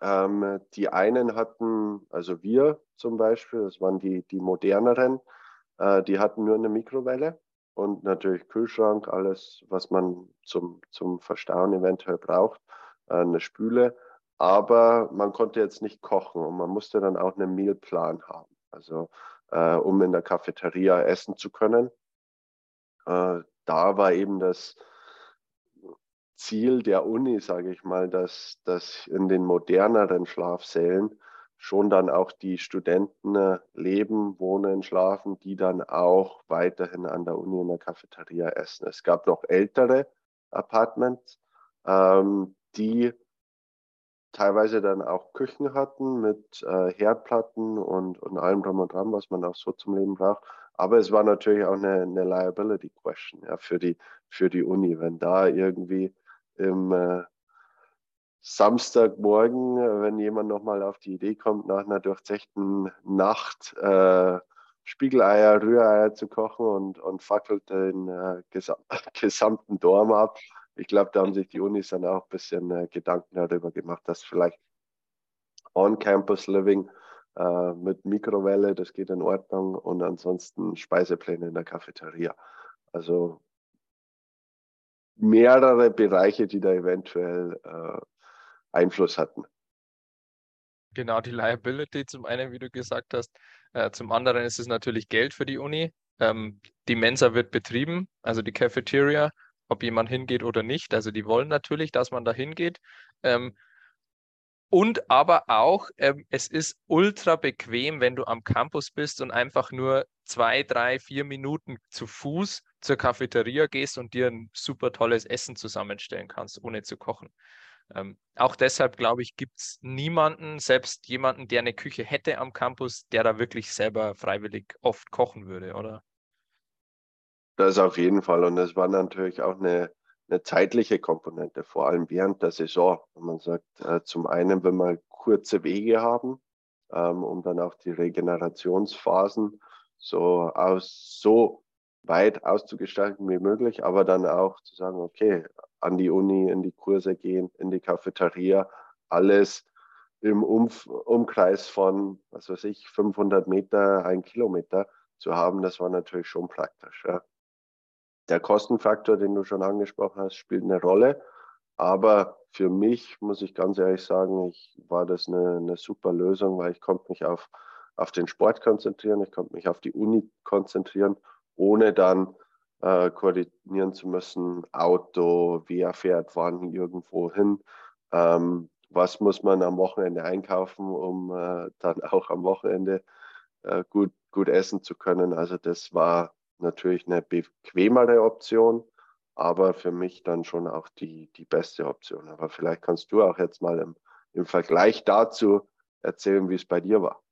Ähm, 0.00 0.60
die 0.74 0.88
einen 0.88 1.34
hatten, 1.34 2.06
also 2.10 2.42
wir 2.42 2.80
zum 2.96 3.16
Beispiel, 3.16 3.62
das 3.62 3.80
waren 3.80 3.98
die, 3.98 4.22
die 4.28 4.38
moderneren, 4.38 5.20
äh, 5.78 6.02
die 6.04 6.20
hatten 6.20 6.44
nur 6.44 6.54
eine 6.54 6.68
Mikrowelle 6.68 7.40
und 7.74 8.04
natürlich 8.04 8.46
Kühlschrank, 8.48 9.08
alles, 9.08 9.64
was 9.68 9.90
man 9.90 10.28
zum, 10.44 10.80
zum 10.90 11.20
Verstauen 11.20 11.74
eventuell 11.74 12.18
braucht. 12.18 12.60
Äh, 13.08 13.14
eine 13.14 13.40
Spüle, 13.40 13.96
aber 14.38 15.10
man 15.12 15.32
konnte 15.32 15.60
jetzt 15.60 15.82
nicht 15.82 16.00
kochen 16.00 16.44
und 16.44 16.56
man 16.56 16.70
musste 16.70 17.00
dann 17.00 17.16
auch 17.16 17.36
einen 17.36 17.54
Mealplan 17.54 18.22
haben, 18.22 18.56
also 18.70 19.10
äh, 19.50 19.74
um 19.74 20.00
in 20.02 20.12
der 20.12 20.22
Cafeteria 20.22 21.00
essen 21.02 21.36
zu 21.36 21.50
können. 21.50 21.90
Äh, 23.06 23.40
da 23.64 23.96
war 23.96 24.12
eben 24.12 24.38
das 24.38 24.76
Ziel 26.36 26.82
der 26.82 27.04
Uni, 27.04 27.40
sage 27.40 27.72
ich 27.72 27.82
mal, 27.82 28.08
dass, 28.08 28.58
dass 28.64 29.06
in 29.08 29.28
den 29.28 29.44
moderneren 29.44 30.24
Schlafsälen 30.24 31.18
schon 31.56 31.90
dann 31.90 32.08
auch 32.08 32.30
die 32.30 32.58
Studenten 32.58 33.34
äh, 33.34 33.58
leben, 33.74 34.38
wohnen, 34.38 34.84
schlafen, 34.84 35.40
die 35.40 35.56
dann 35.56 35.82
auch 35.82 36.44
weiterhin 36.46 37.06
an 37.06 37.24
der 37.24 37.36
Uni 37.36 37.60
in 37.60 37.68
der 37.68 37.78
Cafeteria 37.78 38.50
essen. 38.50 38.86
Es 38.86 39.02
gab 39.02 39.26
noch 39.26 39.42
ältere 39.48 40.06
Apartments, 40.52 41.40
ähm, 41.84 42.54
die 42.78 43.12
teilweise 44.32 44.80
dann 44.80 45.02
auch 45.02 45.32
Küchen 45.32 45.74
hatten 45.74 46.20
mit 46.20 46.62
äh, 46.62 46.92
Herdplatten 46.92 47.78
und, 47.78 48.18
und 48.18 48.38
allem 48.38 48.62
drum 48.62 48.80
und 48.80 48.92
dran, 48.92 49.12
was 49.12 49.30
man 49.30 49.44
auch 49.44 49.56
so 49.56 49.72
zum 49.72 49.96
Leben 49.96 50.14
braucht. 50.14 50.44
Aber 50.74 50.98
es 50.98 51.10
war 51.10 51.24
natürlich 51.24 51.64
auch 51.64 51.72
eine, 51.72 52.02
eine 52.02 52.24
Liability 52.24 52.90
Question 53.02 53.42
ja, 53.42 53.56
für, 53.56 53.78
die, 53.78 53.96
für 54.28 54.48
die 54.48 54.62
Uni. 54.62 54.98
Wenn 55.00 55.18
da 55.18 55.48
irgendwie 55.48 56.14
im 56.56 56.92
äh, 56.92 57.24
Samstagmorgen, 58.40 59.78
äh, 59.78 60.02
wenn 60.02 60.18
jemand 60.18 60.48
nochmal 60.48 60.82
auf 60.82 60.98
die 60.98 61.14
Idee 61.14 61.34
kommt, 61.34 61.66
nach 61.66 61.84
einer 61.84 62.00
durchzechten 62.00 62.92
Nacht 63.02 63.74
äh, 63.78 64.38
Spiegeleier, 64.84 65.60
Rühreier 65.60 66.14
zu 66.14 66.28
kochen 66.28 66.66
und, 66.66 66.98
und 66.98 67.22
fackelt 67.22 67.68
den 67.68 68.08
äh, 68.08 68.42
gesam 68.50 68.78
gesamten 69.20 69.78
Dorm 69.80 70.12
ab, 70.12 70.38
ich 70.78 70.86
glaube, 70.86 71.10
da 71.12 71.20
haben 71.20 71.34
sich 71.34 71.48
die 71.48 71.60
Unis 71.60 71.88
dann 71.88 72.04
auch 72.04 72.24
ein 72.24 72.28
bisschen 72.30 72.70
äh, 72.70 72.88
Gedanken 72.90 73.34
darüber 73.34 73.70
gemacht, 73.70 74.02
dass 74.06 74.22
vielleicht 74.22 74.58
On-Campus-Living 75.74 76.90
äh, 77.36 77.72
mit 77.74 78.04
Mikrowelle, 78.04 78.74
das 78.74 78.92
geht 78.92 79.10
in 79.10 79.22
Ordnung 79.22 79.74
und 79.74 80.02
ansonsten 80.02 80.76
Speisepläne 80.76 81.48
in 81.48 81.54
der 81.54 81.64
Cafeteria. 81.64 82.34
Also 82.92 83.40
mehrere 85.16 85.90
Bereiche, 85.90 86.46
die 86.46 86.60
da 86.60 86.72
eventuell 86.72 87.60
äh, 87.64 88.00
Einfluss 88.72 89.18
hatten. 89.18 89.44
Genau, 90.94 91.20
die 91.20 91.30
Liability 91.30 92.06
zum 92.06 92.24
einen, 92.24 92.50
wie 92.50 92.58
du 92.58 92.70
gesagt 92.70 93.14
hast. 93.14 93.36
Äh, 93.72 93.90
zum 93.90 94.10
anderen 94.10 94.44
ist 94.44 94.58
es 94.58 94.66
natürlich 94.66 95.08
Geld 95.08 95.34
für 95.34 95.46
die 95.46 95.58
Uni. 95.58 95.92
Ähm, 96.18 96.60
die 96.88 96.96
Mensa 96.96 97.34
wird 97.34 97.50
betrieben, 97.50 98.08
also 98.22 98.42
die 98.42 98.52
Cafeteria. 98.52 99.30
Ob 99.68 99.82
jemand 99.82 100.08
hingeht 100.08 100.42
oder 100.42 100.62
nicht. 100.62 100.94
Also 100.94 101.10
die 101.10 101.24
wollen 101.24 101.48
natürlich, 101.48 101.92
dass 101.92 102.10
man 102.10 102.24
da 102.24 102.32
hingeht. 102.32 102.78
Ähm, 103.22 103.54
und 104.70 105.10
aber 105.10 105.44
auch, 105.48 105.88
ähm, 105.96 106.26
es 106.28 106.46
ist 106.48 106.76
ultra 106.86 107.36
bequem, 107.36 108.00
wenn 108.00 108.16
du 108.16 108.24
am 108.24 108.44
Campus 108.44 108.90
bist 108.90 109.20
und 109.22 109.30
einfach 109.30 109.72
nur 109.72 110.06
zwei, 110.24 110.62
drei, 110.62 110.98
vier 110.98 111.24
Minuten 111.24 111.78
zu 111.88 112.06
Fuß 112.06 112.62
zur 112.82 112.96
Cafeteria 112.96 113.66
gehst 113.66 113.96
und 113.96 114.12
dir 114.12 114.26
ein 114.26 114.50
super 114.52 114.92
tolles 114.92 115.24
Essen 115.24 115.56
zusammenstellen 115.56 116.28
kannst, 116.28 116.62
ohne 116.62 116.82
zu 116.82 116.98
kochen. 116.98 117.30
Ähm, 117.94 118.18
auch 118.36 118.56
deshalb, 118.56 118.98
glaube 118.98 119.22
ich, 119.22 119.36
gibt 119.36 119.58
es 119.58 119.78
niemanden, 119.80 120.58
selbst 120.58 121.08
jemanden, 121.08 121.48
der 121.48 121.60
eine 121.60 121.72
Küche 121.72 122.04
hätte 122.04 122.38
am 122.38 122.52
Campus, 122.52 123.06
der 123.08 123.24
da 123.24 123.38
wirklich 123.38 123.72
selber 123.72 124.14
freiwillig 124.14 124.74
oft 124.82 125.10
kochen 125.10 125.46
würde, 125.46 125.74
oder? 125.74 126.02
Das 127.58 127.78
auf 127.78 127.98
jeden 127.98 128.22
Fall. 128.22 128.44
Und 128.44 128.56
es 128.56 128.74
war 128.76 128.88
natürlich 128.88 129.42
auch 129.42 129.60
eine 129.60 129.90
eine 130.28 130.42
zeitliche 130.42 130.98
Komponente, 130.98 131.64
vor 131.64 131.86
allem 131.88 132.08
während 132.10 132.42
der 132.42 132.50
Saison. 132.50 132.98
Wenn 133.14 133.24
man 133.24 133.38
sagt, 133.38 133.64
äh, 133.80 134.02
zum 134.04 134.26
einen, 134.26 134.62
wenn 134.62 134.76
wir 134.76 134.98
kurze 135.08 135.64
Wege 135.64 136.02
haben, 136.02 136.40
ähm, 136.92 137.24
um 137.24 137.42
dann 137.42 137.60
auch 137.60 137.74
die 137.74 137.90
Regenerationsphasen 137.90 139.60
so 139.96 140.50
aus 140.54 141.18
so 141.20 141.64
weit 142.02 142.44
auszugestalten 142.44 143.28
wie 143.28 143.38
möglich, 143.38 143.84
aber 143.84 144.04
dann 144.04 144.26
auch 144.26 144.60
zu 144.62 144.74
sagen, 144.74 144.98
okay, 144.98 145.44
an 145.80 145.98
die 145.98 146.10
Uni, 146.10 146.50
in 146.50 146.62
die 146.62 146.72
Kurse 146.72 147.16
gehen, 147.16 147.50
in 147.58 147.70
die 147.70 147.80
Cafeteria, 147.80 148.68
alles 149.08 149.64
im 150.20 150.42
Umf 150.42 150.86
Umkreis 150.86 151.68
von, 151.68 152.20
was 152.30 152.48
weiß 152.48 152.64
ich, 152.64 152.88
500 152.88 153.48
Meter, 153.48 154.04
ein 154.04 154.22
Kilometer 154.22 154.86
zu 155.18 155.34
haben, 155.34 155.62
das 155.62 155.80
war 155.80 155.88
natürlich 155.88 156.28
schon 156.28 156.48
praktisch. 156.48 157.04
Ja 157.06 157.22
der 158.28 158.40
Kostenfaktor, 158.40 159.16
den 159.16 159.34
du 159.34 159.44
schon 159.44 159.62
angesprochen 159.62 160.22
hast, 160.22 160.34
spielt 160.34 160.64
eine 160.64 160.80
Rolle. 160.80 161.20
Aber 161.76 162.38
für 162.52 162.68
mich, 162.68 163.20
muss 163.20 163.42
ich 163.42 163.54
ganz 163.54 163.78
ehrlich 163.78 164.04
sagen, 164.04 164.48
ich, 164.48 164.80
war 164.88 165.06
das 165.06 165.28
eine, 165.28 165.58
eine 165.58 165.76
super 165.76 166.12
Lösung, 166.12 166.58
weil 166.58 166.72
ich 166.72 166.80
konnte 166.80 167.04
mich 167.08 167.24
auf, 167.24 167.48
auf 167.96 168.10
den 168.12 168.26
Sport 168.26 168.60
konzentrieren, 168.62 169.22
ich 169.22 169.30
konnte 169.30 169.54
mich 169.54 169.68
auf 169.68 169.80
die 169.80 169.92
Uni 169.92 170.30
konzentrieren, 170.44 171.16
ohne 171.56 171.92
dann 171.92 172.34
äh, 172.80 173.10
koordinieren 173.10 173.92
zu 173.92 174.08
müssen, 174.08 174.64
Auto, 174.72 175.62
wer 175.66 175.92
fährt 175.92 176.34
wann 176.36 176.72
irgendwo 176.72 177.32
hin, 177.32 177.62
ähm, 178.12 178.70
was 178.90 179.20
muss 179.20 179.42
man 179.42 179.62
am 179.62 179.76
Wochenende 179.76 180.24
einkaufen, 180.24 180.88
um 180.88 181.30
äh, 181.30 181.70
dann 181.78 182.02
auch 182.02 182.30
am 182.30 182.42
Wochenende 182.42 183.04
äh, 183.62 183.84
gut, 183.90 184.12
gut 184.30 184.48
essen 184.48 184.82
zu 184.82 184.94
können. 184.94 185.32
Also 185.32 185.58
das 185.58 185.92
war 185.92 186.32
natürlich 186.60 187.06
eine 187.06 187.22
bequemere 187.22 188.22
Option, 188.22 188.84
aber 189.34 189.74
für 189.74 189.92
mich 189.92 190.22
dann 190.22 190.44
schon 190.44 190.66
auch 190.66 190.88
die, 190.88 191.30
die 191.36 191.44
beste 191.44 191.86
Option. 191.86 192.28
Aber 192.28 192.48
vielleicht 192.48 192.82
kannst 192.82 193.12
du 193.12 193.22
auch 193.22 193.38
jetzt 193.38 193.62
mal 193.62 193.78
im, 193.78 193.96
im 194.32 194.46
Vergleich 194.46 195.04
dazu 195.04 195.68
erzählen, 196.02 196.48
wie 196.48 196.54
es 196.56 196.64
bei 196.64 196.80
dir 196.80 197.02
war. 197.02 197.22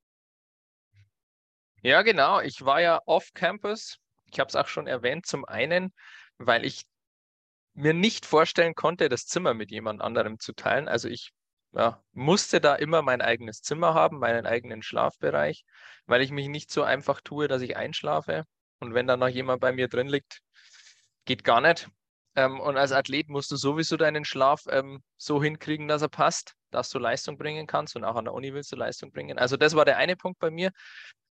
Ja, 1.83 2.03
genau. 2.03 2.41
Ich 2.41 2.65
war 2.65 2.81
ja 2.81 3.01
off-Campus. 3.07 3.99
Ich 4.31 4.41
habe 4.41 4.49
es 4.49 4.57
auch 4.57 4.67
schon 4.67 4.87
erwähnt. 4.87 5.27
Zum 5.27 5.45
einen, 5.45 5.93
weil 6.39 6.65
ich 6.65 6.85
mir 7.75 7.93
nicht 7.93 8.27
vorstellen 8.27 8.75
konnte, 8.75 9.09
das 9.09 9.27
Zimmer 9.27 9.55
mit 9.55 9.71
jemand 9.71 10.01
anderem 10.01 10.39
zu 10.39 10.53
teilen. 10.53 10.89
Also 10.89 11.09
ich 11.09 11.33
ja, 11.73 12.03
musste 12.13 12.61
da 12.61 12.75
immer 12.75 13.03
mein 13.03 13.21
eigenes 13.21 13.61
Zimmer 13.61 13.95
haben, 13.95 14.19
meinen 14.19 14.47
eigenen 14.47 14.83
Schlafbereich, 14.83 15.65
weil 16.07 16.23
ich 16.23 16.31
mich 16.31 16.49
nicht 16.49 16.71
so 16.71 16.83
einfach 16.83 17.21
tue, 17.21 17.49
dass 17.49 17.63
ich 17.63 17.77
einschlafe. 17.77 18.45
Und 18.81 18.95
wenn 18.95 19.07
dann 19.07 19.21
noch 19.21 19.29
jemand 19.29 19.61
bei 19.61 19.73
mir 19.73 19.89
drin 19.89 20.09
liegt, 20.09 20.41
geht 21.25 21.45
gar 21.45 21.61
nicht. 21.61 21.89
Ähm, 22.37 22.61
und 22.61 22.77
als 22.77 22.93
Athlet 22.93 23.29
musst 23.29 23.51
du 23.51 23.57
sowieso 23.57 23.97
deinen 23.97 24.25
Schlaf 24.25 24.63
ähm, 24.69 25.03
so 25.17 25.43
hinkriegen, 25.43 25.89
dass 25.89 26.03
er 26.03 26.09
passt, 26.09 26.55
dass 26.71 26.91
du 26.91 26.99
Leistung 26.99 27.39
bringen 27.39 27.67
kannst. 27.67 27.97
Und 27.97 28.05
auch 28.05 28.17
an 28.17 28.27
der 28.27 28.35
Uni 28.35 28.53
willst 28.53 28.71
du 28.73 28.77
Leistung 28.77 29.11
bringen. 29.11 29.39
Also 29.39 29.57
das 29.57 29.75
war 29.75 29.85
der 29.85 29.97
eine 29.97 30.17
Punkt 30.17 30.39
bei 30.39 30.51
mir. 30.51 30.71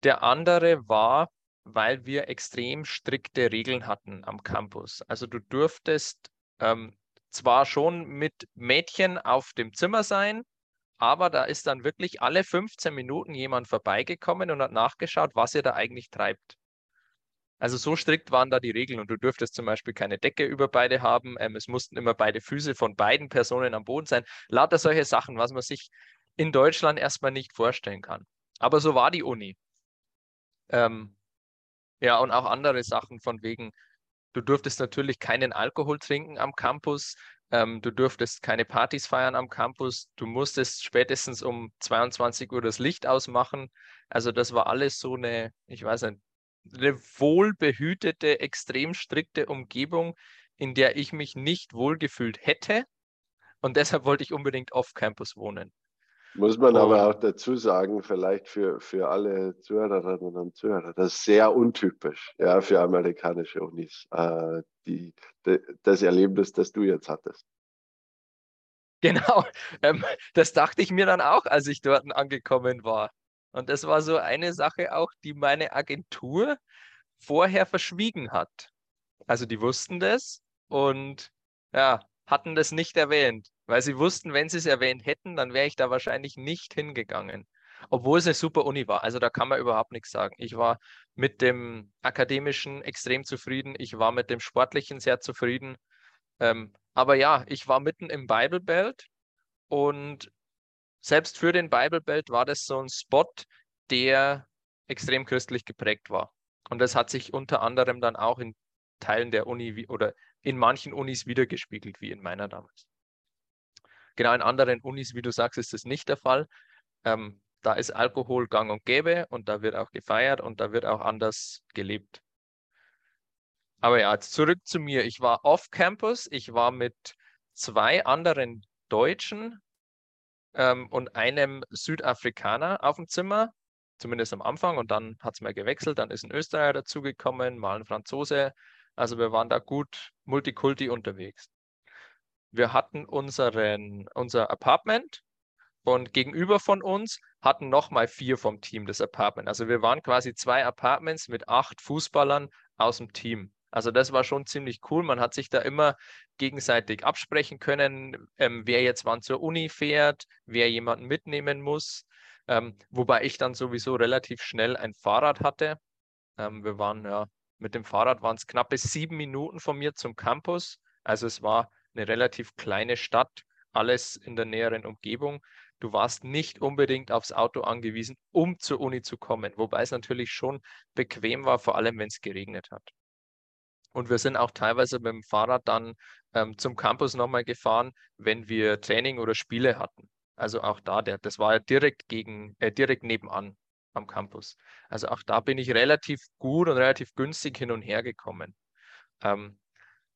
Der 0.02 0.22
andere 0.22 0.86
war, 0.88 1.28
weil 1.64 2.04
wir 2.04 2.28
extrem 2.28 2.84
strikte 2.84 3.50
Regeln 3.50 3.86
hatten 3.86 4.24
am 4.24 4.42
Campus. 4.42 5.02
Also 5.08 5.26
du 5.26 5.38
durftest 5.40 6.18
ähm, 6.58 6.96
zwar 7.30 7.64
schon 7.64 8.04
mit 8.04 8.48
Mädchen 8.54 9.18
auf 9.18 9.52
dem 9.56 9.72
Zimmer 9.72 10.02
sein, 10.02 10.42
aber 10.98 11.30
da 11.30 11.44
ist 11.44 11.66
dann 11.66 11.84
wirklich 11.84 12.20
alle 12.20 12.44
15 12.44 12.92
Minuten 12.94 13.34
jemand 13.34 13.68
vorbeigekommen 13.68 14.50
und 14.50 14.60
hat 14.60 14.72
nachgeschaut, 14.72 15.30
was 15.34 15.54
ihr 15.54 15.62
da 15.62 15.74
eigentlich 15.74 16.10
treibt. 16.10 16.56
Also 17.60 17.76
so 17.76 17.94
strikt 17.94 18.30
waren 18.30 18.50
da 18.50 18.58
die 18.58 18.70
Regeln 18.70 19.00
und 19.00 19.10
du 19.10 19.16
dürftest 19.16 19.54
zum 19.54 19.66
Beispiel 19.66 19.94
keine 19.94 20.18
Decke 20.18 20.44
über 20.46 20.66
beide 20.66 21.02
haben. 21.02 21.36
Ähm, 21.38 21.56
es 21.56 21.68
mussten 21.68 21.96
immer 21.98 22.14
beide 22.14 22.40
Füße 22.40 22.74
von 22.74 22.96
beiden 22.96 23.28
Personen 23.28 23.74
am 23.74 23.84
Boden 23.84 24.06
sein. 24.06 24.24
Lauter 24.48 24.78
solche 24.78 25.04
Sachen, 25.04 25.36
was 25.36 25.52
man 25.52 25.62
sich 25.62 25.90
in 26.36 26.52
Deutschland 26.52 26.98
erstmal 26.98 27.32
nicht 27.32 27.54
vorstellen 27.54 28.00
kann. 28.00 28.26
Aber 28.58 28.80
so 28.80 28.94
war 28.94 29.10
die 29.10 29.22
Uni. 29.22 29.56
Ähm, 30.70 31.16
ja, 32.00 32.18
und 32.18 32.30
auch 32.30 32.46
andere 32.46 32.82
Sachen 32.82 33.20
von 33.20 33.42
wegen, 33.42 33.72
du 34.32 34.40
durftest 34.40 34.80
natürlich 34.80 35.18
keinen 35.18 35.52
Alkohol 35.52 35.98
trinken 35.98 36.38
am 36.38 36.54
Campus. 36.54 37.14
Ähm, 37.50 37.82
du 37.82 37.90
durftest 37.90 38.42
keine 38.42 38.64
Partys 38.64 39.06
feiern 39.06 39.34
am 39.34 39.50
Campus. 39.50 40.08
Du 40.16 40.26
musstest 40.26 40.82
spätestens 40.84 41.42
um 41.42 41.72
22 41.80 42.50
Uhr 42.52 42.62
das 42.62 42.78
Licht 42.78 43.06
ausmachen. 43.06 43.70
Also 44.08 44.32
das 44.32 44.54
war 44.54 44.66
alles 44.66 44.98
so 44.98 45.14
eine, 45.14 45.52
ich 45.66 45.82
weiß 45.82 46.02
nicht, 46.02 46.20
wohlbehütete, 46.64 48.40
extrem 48.40 48.94
strikte 48.94 49.46
Umgebung, 49.46 50.14
in 50.56 50.74
der 50.74 50.96
ich 50.96 51.12
mich 51.12 51.34
nicht 51.34 51.72
wohlgefühlt 51.72 52.38
hätte. 52.40 52.84
Und 53.60 53.76
deshalb 53.76 54.04
wollte 54.04 54.22
ich 54.22 54.32
unbedingt 54.32 54.72
off-Campus 54.72 55.36
wohnen. 55.36 55.72
Muss 56.34 56.58
man 56.58 56.74
und, 56.76 56.80
aber 56.80 57.08
auch 57.08 57.14
dazu 57.14 57.56
sagen, 57.56 58.02
vielleicht 58.02 58.48
für, 58.48 58.80
für 58.80 59.08
alle 59.08 59.58
Zuhörerinnen 59.60 60.36
und 60.36 60.56
Zuhörer, 60.56 60.92
das 60.94 61.14
ist 61.14 61.24
sehr 61.24 61.52
untypisch 61.52 62.34
ja, 62.38 62.60
für 62.60 62.80
amerikanische 62.80 63.60
Unis, 63.60 64.06
äh, 64.12 64.62
die, 64.86 65.12
die, 65.44 65.58
das 65.82 66.02
Erlebnis, 66.02 66.52
das 66.52 66.70
du 66.70 66.82
jetzt 66.82 67.08
hattest. 67.08 67.44
Genau, 69.00 69.44
ähm, 69.82 70.04
das 70.34 70.52
dachte 70.52 70.82
ich 70.82 70.92
mir 70.92 71.06
dann 71.06 71.20
auch, 71.20 71.46
als 71.46 71.66
ich 71.66 71.80
dort 71.80 72.04
angekommen 72.14 72.84
war. 72.84 73.10
Und 73.52 73.68
das 73.68 73.86
war 73.86 74.02
so 74.02 74.16
eine 74.16 74.52
Sache 74.52 74.94
auch, 74.94 75.10
die 75.24 75.34
meine 75.34 75.72
Agentur 75.72 76.56
vorher 77.18 77.66
verschwiegen 77.66 78.30
hat. 78.30 78.70
Also 79.26 79.46
die 79.46 79.60
wussten 79.60 80.00
das 80.00 80.42
und 80.68 81.30
ja, 81.72 82.00
hatten 82.26 82.54
das 82.54 82.72
nicht 82.72 82.96
erwähnt, 82.96 83.48
weil 83.66 83.82
sie 83.82 83.98
wussten, 83.98 84.32
wenn 84.32 84.48
sie 84.48 84.58
es 84.58 84.66
erwähnt 84.66 85.04
hätten, 85.04 85.36
dann 85.36 85.52
wäre 85.52 85.66
ich 85.66 85.76
da 85.76 85.90
wahrscheinlich 85.90 86.36
nicht 86.36 86.74
hingegangen. 86.74 87.46
Obwohl 87.88 88.18
es 88.18 88.26
eine 88.26 88.34
super 88.34 88.66
Uni 88.66 88.86
war. 88.88 89.02
Also 89.04 89.18
da 89.18 89.30
kann 89.30 89.48
man 89.48 89.58
überhaupt 89.58 89.92
nichts 89.92 90.10
sagen. 90.10 90.34
Ich 90.38 90.56
war 90.56 90.78
mit 91.14 91.40
dem 91.40 91.92
akademischen 92.02 92.82
extrem 92.82 93.24
zufrieden. 93.24 93.74
Ich 93.78 93.98
war 93.98 94.12
mit 94.12 94.28
dem 94.28 94.38
sportlichen 94.38 95.00
sehr 95.00 95.20
zufrieden. 95.20 95.76
Ähm, 96.40 96.74
aber 96.92 97.14
ja, 97.14 97.44
ich 97.46 97.68
war 97.68 97.80
mitten 97.80 98.10
im 98.10 98.26
Bible 98.26 98.60
Belt 98.60 99.06
und 99.68 100.30
selbst 101.00 101.38
für 101.38 101.52
den 101.52 101.70
Bible 101.70 102.00
Belt 102.00 102.30
war 102.30 102.44
das 102.44 102.64
so 102.64 102.80
ein 102.80 102.88
Spot, 102.88 103.30
der 103.90 104.46
extrem 104.86 105.24
christlich 105.24 105.64
geprägt 105.64 106.10
war. 106.10 106.32
Und 106.68 106.78
das 106.78 106.94
hat 106.94 107.10
sich 107.10 107.32
unter 107.32 107.62
anderem 107.62 108.00
dann 108.00 108.16
auch 108.16 108.38
in 108.38 108.54
Teilen 109.00 109.30
der 109.30 109.46
Uni 109.46 109.86
oder 109.88 110.12
in 110.42 110.58
manchen 110.58 110.92
Unis 110.92 111.26
wiedergespiegelt, 111.26 112.00
wie 112.00 112.10
in 112.10 112.22
meiner 112.22 112.48
damals. 112.48 112.86
Genau 114.16 114.34
in 114.34 114.42
anderen 114.42 114.80
Unis, 114.80 115.14
wie 115.14 115.22
du 115.22 115.32
sagst, 115.32 115.58
ist 115.58 115.72
das 115.72 115.84
nicht 115.84 116.08
der 116.08 116.16
Fall. 116.16 116.46
Ähm, 117.04 117.40
da 117.62 117.74
ist 117.74 117.90
Alkohol 117.90 118.48
gang 118.48 118.70
und 118.70 118.84
gäbe 118.84 119.26
und 119.30 119.48
da 119.48 119.62
wird 119.62 119.74
auch 119.74 119.90
gefeiert 119.90 120.40
und 120.40 120.60
da 120.60 120.72
wird 120.72 120.84
auch 120.84 121.00
anders 121.00 121.62
gelebt. 121.74 122.20
Aber 123.80 123.98
ja, 123.98 124.12
jetzt 124.12 124.32
zurück 124.32 124.58
zu 124.64 124.78
mir. 124.78 125.04
Ich 125.04 125.20
war 125.20 125.44
off-Campus. 125.44 126.28
Ich 126.30 126.52
war 126.52 126.70
mit 126.70 126.94
zwei 127.54 128.04
anderen 128.04 128.66
Deutschen 128.88 129.60
ähm, 130.54 130.88
und 130.88 131.16
einem 131.16 131.64
Südafrikaner 131.70 132.82
auf 132.82 132.96
dem 132.96 133.06
Zimmer, 133.06 133.50
zumindest 133.98 134.32
am 134.32 134.42
Anfang. 134.42 134.78
Und 134.78 134.90
dann 134.90 135.16
hat 135.20 135.34
es 135.34 135.40
mal 135.40 135.54
gewechselt. 135.54 135.98
Dann 135.98 136.10
ist 136.10 136.24
ein 136.24 136.32
Österreicher 136.32 136.72
dazugekommen, 136.74 137.58
mal 137.58 137.76
ein 137.76 137.84
Franzose. 137.84 138.52
Also 138.96 139.18
wir 139.18 139.32
waren 139.32 139.48
da 139.48 139.58
gut 139.58 140.10
Multikulti 140.24 140.88
unterwegs. 140.88 141.48
Wir 142.50 142.72
hatten 142.72 143.04
unseren, 143.04 144.06
unser 144.14 144.50
Apartment 144.50 145.22
und 145.84 146.12
gegenüber 146.12 146.60
von 146.60 146.82
uns 146.82 147.20
hatten 147.40 147.68
nochmal 147.68 148.08
vier 148.08 148.36
vom 148.36 148.60
Team 148.60 148.86
das 148.86 149.00
Apartment. 149.00 149.48
Also 149.48 149.68
wir 149.68 149.82
waren 149.82 150.02
quasi 150.02 150.34
zwei 150.34 150.64
Apartments 150.64 151.28
mit 151.28 151.48
acht 151.48 151.80
Fußballern 151.80 152.50
aus 152.76 152.98
dem 152.98 153.12
Team. 153.12 153.52
Also 153.70 153.90
das 153.90 154.12
war 154.12 154.24
schon 154.24 154.46
ziemlich 154.46 154.80
cool. 154.90 155.02
Man 155.02 155.20
hat 155.20 155.34
sich 155.34 155.48
da 155.48 155.60
immer 155.60 155.96
gegenseitig 156.38 157.04
absprechen 157.04 157.58
können, 157.58 158.28
ähm, 158.38 158.62
wer 158.66 158.82
jetzt 158.82 159.04
wann 159.04 159.22
zur 159.22 159.42
Uni 159.42 159.68
fährt, 159.68 160.24
wer 160.46 160.70
jemanden 160.70 161.06
mitnehmen 161.06 161.60
muss. 161.60 162.04
Ähm, 162.48 162.76
wobei 162.90 163.22
ich 163.24 163.38
dann 163.38 163.54
sowieso 163.54 163.94
relativ 163.94 164.42
schnell 164.42 164.76
ein 164.76 164.94
Fahrrad 164.94 165.40
hatte. 165.40 165.78
Ähm, 166.38 166.64
wir 166.64 166.78
waren 166.78 167.04
ja 167.04 167.26
mit 167.60 167.74
dem 167.74 167.84
Fahrrad 167.84 168.22
waren 168.22 168.36
es 168.36 168.46
knappe 168.46 168.78
sieben 168.78 169.16
Minuten 169.16 169.60
von 169.60 169.76
mir 169.76 169.94
zum 169.94 170.16
Campus. 170.16 170.78
Also 171.04 171.26
es 171.26 171.42
war 171.42 171.70
eine 171.94 172.08
relativ 172.08 172.56
kleine 172.56 172.96
Stadt, 172.96 173.44
alles 173.72 174.16
in 174.16 174.34
der 174.34 174.46
näheren 174.46 174.86
Umgebung. 174.86 175.44
Du 175.78 175.92
warst 175.92 176.24
nicht 176.24 176.60
unbedingt 176.60 177.12
aufs 177.12 177.32
Auto 177.32 177.60
angewiesen, 177.60 178.16
um 178.32 178.58
zur 178.58 178.80
Uni 178.80 179.02
zu 179.02 179.18
kommen, 179.18 179.52
wobei 179.56 179.82
es 179.82 179.90
natürlich 179.90 180.30
schon 180.30 180.60
bequem 180.94 181.44
war, 181.44 181.58
vor 181.58 181.76
allem 181.76 181.98
wenn 181.98 182.08
es 182.08 182.20
geregnet 182.20 182.70
hat. 182.70 182.82
Und 183.92 184.08
wir 184.08 184.18
sind 184.18 184.36
auch 184.36 184.50
teilweise 184.50 184.98
mit 184.98 185.12
dem 185.12 185.22
Fahrrad 185.22 185.62
dann 185.66 185.94
ähm, 186.34 186.56
zum 186.58 186.76
Campus 186.76 187.14
nochmal 187.14 187.44
gefahren, 187.44 187.92
wenn 188.16 188.48
wir 188.48 188.80
Training 188.80 189.18
oder 189.18 189.34
Spiele 189.34 189.78
hatten. 189.78 190.08
Also 190.36 190.62
auch 190.62 190.80
da, 190.80 191.02
der, 191.02 191.18
das 191.18 191.38
war 191.38 191.54
ja 191.54 191.58
direkt 191.58 192.08
gegen, 192.08 192.56
äh, 192.60 192.72
direkt 192.72 193.02
nebenan 193.02 193.56
am 193.92 194.06
Campus. 194.06 194.56
Also 194.88 195.08
auch 195.08 195.22
da 195.22 195.40
bin 195.40 195.58
ich 195.58 195.74
relativ 195.74 196.20
gut 196.38 196.68
und 196.68 196.76
relativ 196.76 197.14
günstig 197.14 197.58
hin 197.58 197.70
und 197.70 197.82
her 197.82 198.02
gekommen. 198.02 198.54
Ähm, 199.22 199.58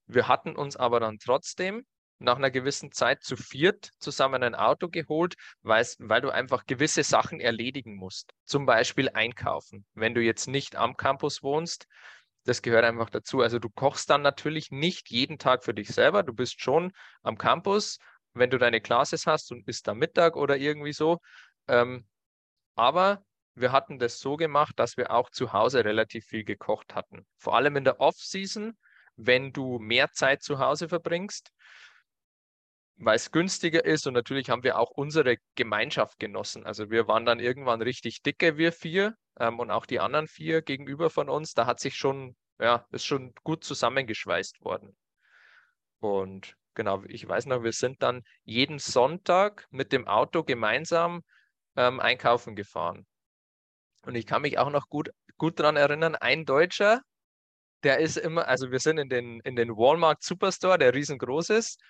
wir 0.07 0.29
hatten 0.29 0.57
uns 0.57 0.77
aber 0.77 1.01
dann 1.01 1.19
trotzdem 1.19 1.85
nach 2.19 2.37
einer 2.37 2.51
gewissen 2.51 2.93
Zeit 2.93 3.23
zu 3.23 3.37
viert 3.37 3.91
zusammen 3.99 4.43
ein 4.43 4.55
Auto 4.55 4.89
geholt, 4.89 5.35
weil 5.63 6.21
du 6.21 6.31
einfach 6.31 6.65
gewisse 6.67 7.03
Sachen 7.03 7.41
erledigen 7.41 7.97
musst. 7.97 8.33
Zum 8.45 8.67
Beispiel 8.67 9.11
einkaufen. 9.11 9.85
Wenn 9.95 10.15
du 10.15 10.21
jetzt 10.21 10.47
nicht 10.47 10.77
am 10.77 10.97
Campus 10.97 11.43
wohnst, 11.43 11.87
das 12.45 12.63
gehört 12.63 12.85
einfach 12.85 13.11
dazu. 13.11 13.41
Also 13.41 13.59
du 13.59 13.71
kochst 13.71 14.11
dann 14.11 14.23
natürlich 14.23 14.71
nicht 14.71 15.11
jeden 15.11 15.39
Tag 15.39 15.65
für 15.65 15.75
dich 15.75 15.89
selber. 15.89 16.23
Du 16.23 16.33
bist 16.33 16.61
schon 16.61 16.93
am 17.23 17.39
Campus, 17.39 17.99
wenn 18.35 18.51
du 18.51 18.59
deine 18.59 18.81
Classes 18.81 19.27
hast 19.27 19.51
und 19.53 19.65
bist 19.65 19.89
da 19.89 19.95
Mittag 19.95 20.37
oder 20.37 20.57
irgendwie 20.57 20.93
so. 20.93 21.19
Ähm, 21.69 22.07
aber 22.75 23.25
wir 23.55 23.73
hatten 23.73 23.99
das 23.99 24.19
so 24.19 24.37
gemacht, 24.37 24.79
dass 24.79 24.97
wir 24.97 25.11
auch 25.11 25.31
zu 25.31 25.53
Hause 25.53 25.85
relativ 25.85 26.27
viel 26.27 26.45
gekocht 26.45 26.95
hatten. 26.95 27.27
Vor 27.39 27.55
allem 27.55 27.77
in 27.77 27.85
der 27.85 28.01
Off-Season, 28.01 28.77
wenn 29.17 29.53
du 29.53 29.79
mehr 29.79 30.11
Zeit 30.11 30.43
zu 30.43 30.59
Hause 30.59 30.89
verbringst, 30.89 31.53
weil 32.97 33.17
es 33.17 33.31
günstiger 33.31 33.85
ist 33.85 34.07
und 34.07 34.15
natürlich 34.15 34.51
haben 34.51 34.63
wir 34.63 34.79
auch 34.79 34.91
unsere 34.91 35.37
Gemeinschaft 35.55 36.19
genossen. 36.19 36.65
Also 36.65 36.91
wir 36.91 37.09
waren 37.09 37.27
dann 37.27 37.41
irgendwann 37.41 37.83
richtig 37.83 38.23
dicke, 38.23 38.57
wir 38.57 38.73
vier 38.73 39.15
ähm, 39.39 39.59
und 39.59 39.71
auch 39.71 39.87
die 39.87 40.01
anderen 40.01 40.29
vier 40.29 40.63
gegenüber 40.63 41.11
von 41.11 41.29
uns. 41.29 41.55
Da 41.55 41.67
hat 41.67 41.81
sich 41.81 41.97
schon, 41.97 42.37
ja, 42.59 42.87
ist 42.91 43.05
schon 43.05 43.35
gut 43.43 43.65
zusammengeschweißt 43.65 44.65
worden. 44.65 44.97
Und 45.99 46.57
genau, 46.75 47.03
ich 47.09 47.27
weiß 47.27 47.47
noch, 47.47 47.63
wir 47.63 47.73
sind 47.73 48.03
dann 48.03 48.23
jeden 48.45 48.79
Sonntag 48.79 49.67
mit 49.71 49.93
dem 49.93 50.07
Auto 50.07 50.45
gemeinsam 50.45 51.23
ähm, 51.77 52.01
einkaufen 52.01 52.55
gefahren. 52.55 53.07
Und 54.03 54.15
ich 54.15 54.27
kann 54.27 54.43
mich 54.43 54.59
auch 54.59 54.71
noch 54.71 54.89
gut, 54.89 55.11
gut 55.37 55.59
daran 55.59 55.77
erinnern, 55.77 56.15
ein 56.15 56.45
Deutscher, 56.45 57.01
der 57.85 57.99
ist 57.99 58.17
immer, 58.17 58.49
also 58.49 58.71
wir 58.71 58.81
sind 58.81 58.99
in 58.99 59.09
den, 59.09 59.41
in 59.41 59.57
den 59.57 59.77
Walmart 59.77 60.23
Superstore, 60.23 60.79
der 60.79 60.95
riesengroß 60.95 61.51
ist. 61.51 61.81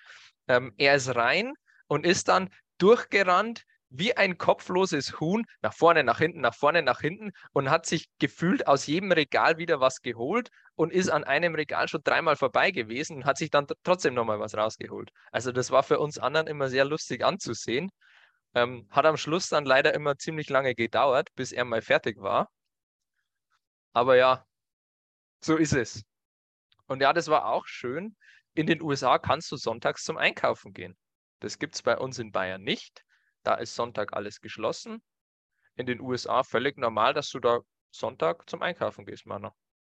Ähm, 0.47 0.73
er 0.77 0.95
ist 0.95 1.15
rein 1.15 1.53
und 1.87 2.05
ist 2.05 2.27
dann 2.27 2.49
durchgerannt 2.77 3.63
wie 3.89 4.15
ein 4.17 4.37
kopfloses 4.37 5.19
Huhn, 5.19 5.45
nach 5.61 5.73
vorne, 5.73 6.03
nach 6.03 6.17
hinten, 6.17 6.41
nach 6.41 6.55
vorne, 6.55 6.81
nach 6.81 6.99
hinten 6.99 7.31
und 7.53 7.69
hat 7.69 7.85
sich 7.85 8.09
gefühlt 8.19 8.67
aus 8.67 8.87
jedem 8.87 9.11
Regal 9.11 9.57
wieder 9.57 9.79
was 9.79 10.01
geholt 10.01 10.49
und 10.75 10.91
ist 10.91 11.09
an 11.09 11.23
einem 11.23 11.55
Regal 11.55 11.87
schon 11.87 12.01
dreimal 12.03 12.35
vorbei 12.35 12.71
gewesen 12.71 13.17
und 13.17 13.25
hat 13.25 13.37
sich 13.37 13.49
dann 13.49 13.67
trotzdem 13.83 14.13
nochmal 14.13 14.39
was 14.39 14.55
rausgeholt. 14.55 15.11
Also 15.31 15.51
das 15.51 15.71
war 15.71 15.83
für 15.83 15.99
uns 15.99 16.17
anderen 16.19 16.47
immer 16.47 16.69
sehr 16.69 16.85
lustig 16.85 17.23
anzusehen. 17.23 17.89
Ähm, 18.53 18.87
hat 18.89 19.05
am 19.05 19.17
Schluss 19.17 19.49
dann 19.49 19.65
leider 19.65 19.93
immer 19.93 20.17
ziemlich 20.17 20.49
lange 20.49 20.75
gedauert, 20.75 21.29
bis 21.35 21.51
er 21.51 21.65
mal 21.65 21.81
fertig 21.81 22.21
war. 22.21 22.49
Aber 23.93 24.15
ja, 24.17 24.45
so 25.45 25.55
ist 25.55 25.73
es. 25.73 26.03
Und 26.87 27.01
ja, 27.01 27.13
das 27.13 27.27
war 27.27 27.45
auch 27.45 27.65
schön. 27.67 28.15
In 28.53 28.67
den 28.67 28.81
USA 28.81 29.19
kannst 29.19 29.51
du 29.51 29.57
sonntags 29.57 30.03
zum 30.03 30.17
Einkaufen 30.17 30.73
gehen. 30.73 30.97
Das 31.39 31.59
gibt 31.59 31.75
es 31.75 31.83
bei 31.83 31.97
uns 31.97 32.19
in 32.19 32.31
Bayern 32.31 32.63
nicht. 32.63 33.03
Da 33.43 33.55
ist 33.55 33.75
Sonntag 33.75 34.13
alles 34.13 34.39
geschlossen. 34.39 35.01
In 35.75 35.85
den 35.85 36.01
USA 36.01 36.43
völlig 36.43 36.77
normal, 36.77 37.13
dass 37.13 37.29
du 37.29 37.39
da 37.39 37.59
Sonntag 37.91 38.49
zum 38.49 38.61
Einkaufen 38.61 39.05
gehst, 39.05 39.25
Mann. 39.25 39.49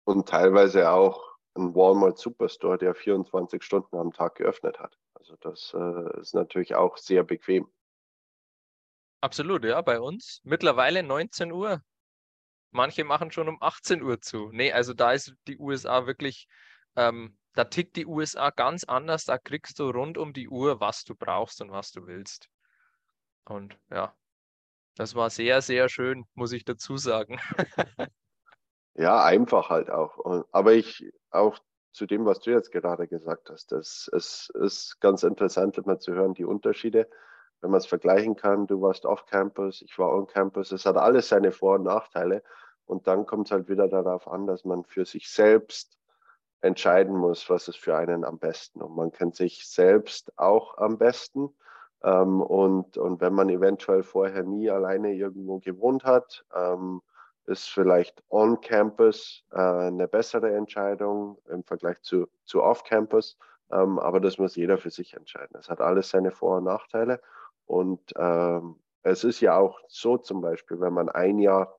Und 0.05 0.29
teilweise 0.29 0.90
auch 0.90 1.37
ein 1.55 1.75
Walmart 1.75 2.18
Superstore, 2.18 2.79
der 2.79 2.94
24 2.94 3.62
Stunden 3.62 3.96
am 3.96 4.12
Tag 4.12 4.37
geöffnet 4.37 4.79
hat. 4.79 4.99
Also 5.14 5.37
das 5.40 5.72
äh, 5.75 6.20
ist 6.20 6.35
natürlich 6.35 6.75
auch 6.75 6.96
sehr 6.96 7.25
bequem. 7.25 7.68
Absolut, 9.20 9.64
ja, 9.64 9.81
bei 9.83 10.01
uns. 10.01 10.40
Mittlerweile 10.44 11.03
19 11.03 11.53
Uhr. 11.53 11.83
Manche 12.70 13.04
machen 13.04 13.31
schon 13.31 13.48
um 13.48 13.59
18 13.61 14.02
Uhr 14.02 14.20
zu. 14.20 14.50
Nee, 14.52 14.72
also 14.72 14.94
da 14.94 15.12
ist 15.12 15.35
die 15.46 15.59
USA 15.59 16.07
wirklich, 16.07 16.48
ähm, 16.96 17.37
da 17.54 17.64
tickt 17.64 17.96
die 17.96 18.07
USA 18.07 18.50
ganz 18.50 18.85
anders. 18.85 19.24
Da 19.24 19.38
kriegst 19.38 19.78
du 19.78 19.90
rund 19.90 20.18
um 20.18 20.33
die 20.33 20.48
Uhr, 20.48 20.81
was 20.81 21.04
du 21.04 21.14
brauchst 21.14 21.61
und 21.62 21.70
was 21.70 21.92
du 21.92 22.07
willst. 22.07 22.48
Und 23.44 23.78
ja, 23.90 24.14
das 24.96 25.14
war 25.14 25.31
sehr, 25.31 25.62
sehr 25.62 25.88
schön, 25.88 26.24
muss 26.35 26.52
ich 26.52 26.64
dazu 26.64 26.96
sagen. 26.96 27.40
ja, 28.94 29.24
einfach 29.24 29.70
halt 29.70 29.90
auch. 29.90 30.44
Aber 30.52 30.74
ich 30.74 31.11
auch 31.31 31.59
zu 31.92 32.07
dem, 32.07 32.26
was 32.26 32.40
du 32.40 32.50
jetzt 32.50 32.70
gerade 32.70 33.09
gesagt 33.09 33.50
hast, 33.50 33.72
das, 33.72 34.11
es 34.14 34.50
ist 34.54 35.00
ganz 35.00 35.22
interessant, 35.22 35.78
immer 35.78 35.98
zu 35.98 36.12
hören, 36.12 36.35
die 36.35 36.44
Unterschiede 36.44 37.09
wenn 37.61 37.71
man 37.71 37.79
es 37.79 37.87
vergleichen 37.87 38.37
kann, 38.37 38.66
du 38.66 38.81
warst 38.81 39.05
off-Campus, 39.05 39.83
ich 39.83 39.99
war 39.99 40.12
on-Campus, 40.12 40.73
es 40.73 40.87
hat 40.87 40.97
alles 40.97 41.29
seine 41.29 41.53
Vor- 41.53 41.77
und 41.77 41.85
Nachteile. 41.85 42.42
Und 42.87 43.07
dann 43.07 43.27
kommt 43.27 43.49
es 43.49 43.53
halt 43.53 43.68
wieder 43.68 43.88
darauf 43.88 44.29
an, 44.29 44.47
dass 44.47 44.64
man 44.64 44.85
für 44.85 45.05
sich 45.05 45.29
selbst 45.31 45.99
entscheiden 46.61 47.16
muss, 47.16 47.49
was 47.51 47.68
ist 47.68 47.79
für 47.79 47.97
einen 47.97 48.25
am 48.25 48.38
besten. 48.38 48.81
Und 48.81 48.97
man 48.97 49.12
kennt 49.12 49.37
sich 49.37 49.68
selbst 49.68 50.33
auch 50.38 50.79
am 50.79 50.99
besten. 50.99 51.55
Ähm, 52.03 52.40
und, 52.40 52.97
und 52.97 53.21
wenn 53.21 53.35
man 53.35 53.49
eventuell 53.49 54.03
vorher 54.03 54.42
nie 54.44 54.71
alleine 54.71 55.12
irgendwo 55.12 55.59
gewohnt 55.59 56.05
hat, 56.05 56.44
ähm, 56.55 57.03
ist 57.47 57.68
vielleicht 57.68 58.23
on-Campus 58.29 59.44
äh, 59.53 59.59
eine 59.59 60.07
bessere 60.07 60.55
Entscheidung 60.55 61.38
im 61.49 61.64
Vergleich 61.64 62.01
zu, 62.03 62.29
zu 62.44 62.62
off-Campus. 62.62 63.37
Ähm, 63.71 63.99
aber 63.99 64.21
das 64.21 64.38
muss 64.38 64.57
jeder 64.57 64.79
für 64.79 64.90
sich 64.90 65.14
entscheiden. 65.14 65.57
Es 65.59 65.68
hat 65.68 65.81
alles 65.81 66.11
seine 66.11 66.31
Vor- 66.31 66.59
und 66.59 66.64
Nachteile. 66.64 67.21
Und 67.68 68.00
ähm, 68.16 68.76
es 69.02 69.24
ist 69.24 69.40
ja 69.40 69.57
auch 69.57 69.78
so 69.88 70.16
zum 70.16 70.40
Beispiel, 70.40 70.81
wenn 70.81 70.94
man 70.94 71.09
ein 71.11 71.38
Jahr 71.38 71.78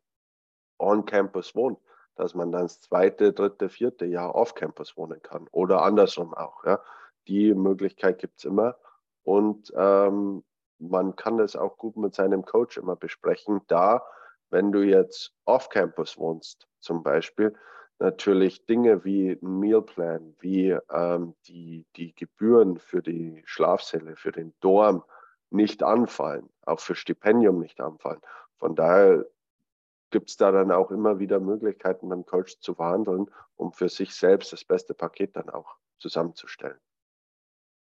on 0.77 1.05
Campus 1.05 1.55
wohnt, 1.55 1.79
dass 2.15 2.35
man 2.35 2.51
dann 2.51 2.63
das 2.63 2.79
zweite, 2.79 3.33
dritte, 3.33 3.69
vierte 3.69 4.05
Jahr 4.05 4.35
off 4.35 4.53
Campus 4.53 4.95
wohnen 4.97 5.21
kann 5.21 5.47
oder 5.51 5.81
andersrum 5.81 6.33
auch. 6.33 6.63
Ja. 6.63 6.79
Die 7.27 7.53
Möglichkeit 7.53 8.19
gibt 8.19 8.37
es 8.37 8.45
immer. 8.45 8.75
Und 9.23 9.73
ähm, 9.75 10.43
man 10.77 11.15
kann 11.15 11.37
das 11.37 11.55
auch 11.55 11.77
gut 11.77 11.97
mit 11.97 12.13
seinem 12.13 12.45
Coach 12.45 12.77
immer 12.77 12.95
besprechen. 12.95 13.61
Da, 13.67 14.03
wenn 14.51 14.71
du 14.71 14.81
jetzt 14.81 15.33
off 15.45 15.69
Campus 15.69 16.17
wohnst, 16.17 16.67
zum 16.79 17.01
Beispiel, 17.01 17.55
natürlich 17.97 18.65
Dinge 18.67 19.03
wie 19.03 19.31
ein 19.31 19.59
Mealplan, 19.59 20.35
wie 20.39 20.77
ähm, 20.91 21.35
die, 21.47 21.85
die 21.95 22.13
Gebühren 22.13 22.77
für 22.77 23.01
die 23.01 23.41
Schlafsäle, 23.45 24.15
für 24.15 24.31
den 24.31 24.53
Dorm, 24.61 25.03
nicht 25.49 25.83
anfallen, 25.83 26.49
auch 26.65 26.79
für 26.79 26.95
Stipendium 26.95 27.59
nicht 27.59 27.81
anfallen. 27.81 28.21
Von 28.57 28.75
daher 28.75 29.25
gibt 30.11 30.29
es 30.29 30.37
da 30.37 30.51
dann 30.51 30.71
auch 30.71 30.91
immer 30.91 31.19
wieder 31.19 31.39
Möglichkeiten, 31.39 32.07
mit 32.07 32.17
dem 32.17 32.25
Coach 32.25 32.59
zu 32.59 32.75
verhandeln, 32.75 33.29
um 33.55 33.71
für 33.71 33.89
sich 33.89 34.13
selbst 34.13 34.51
das 34.53 34.63
beste 34.63 34.93
Paket 34.93 35.35
dann 35.35 35.49
auch 35.49 35.75
zusammenzustellen. 35.99 36.79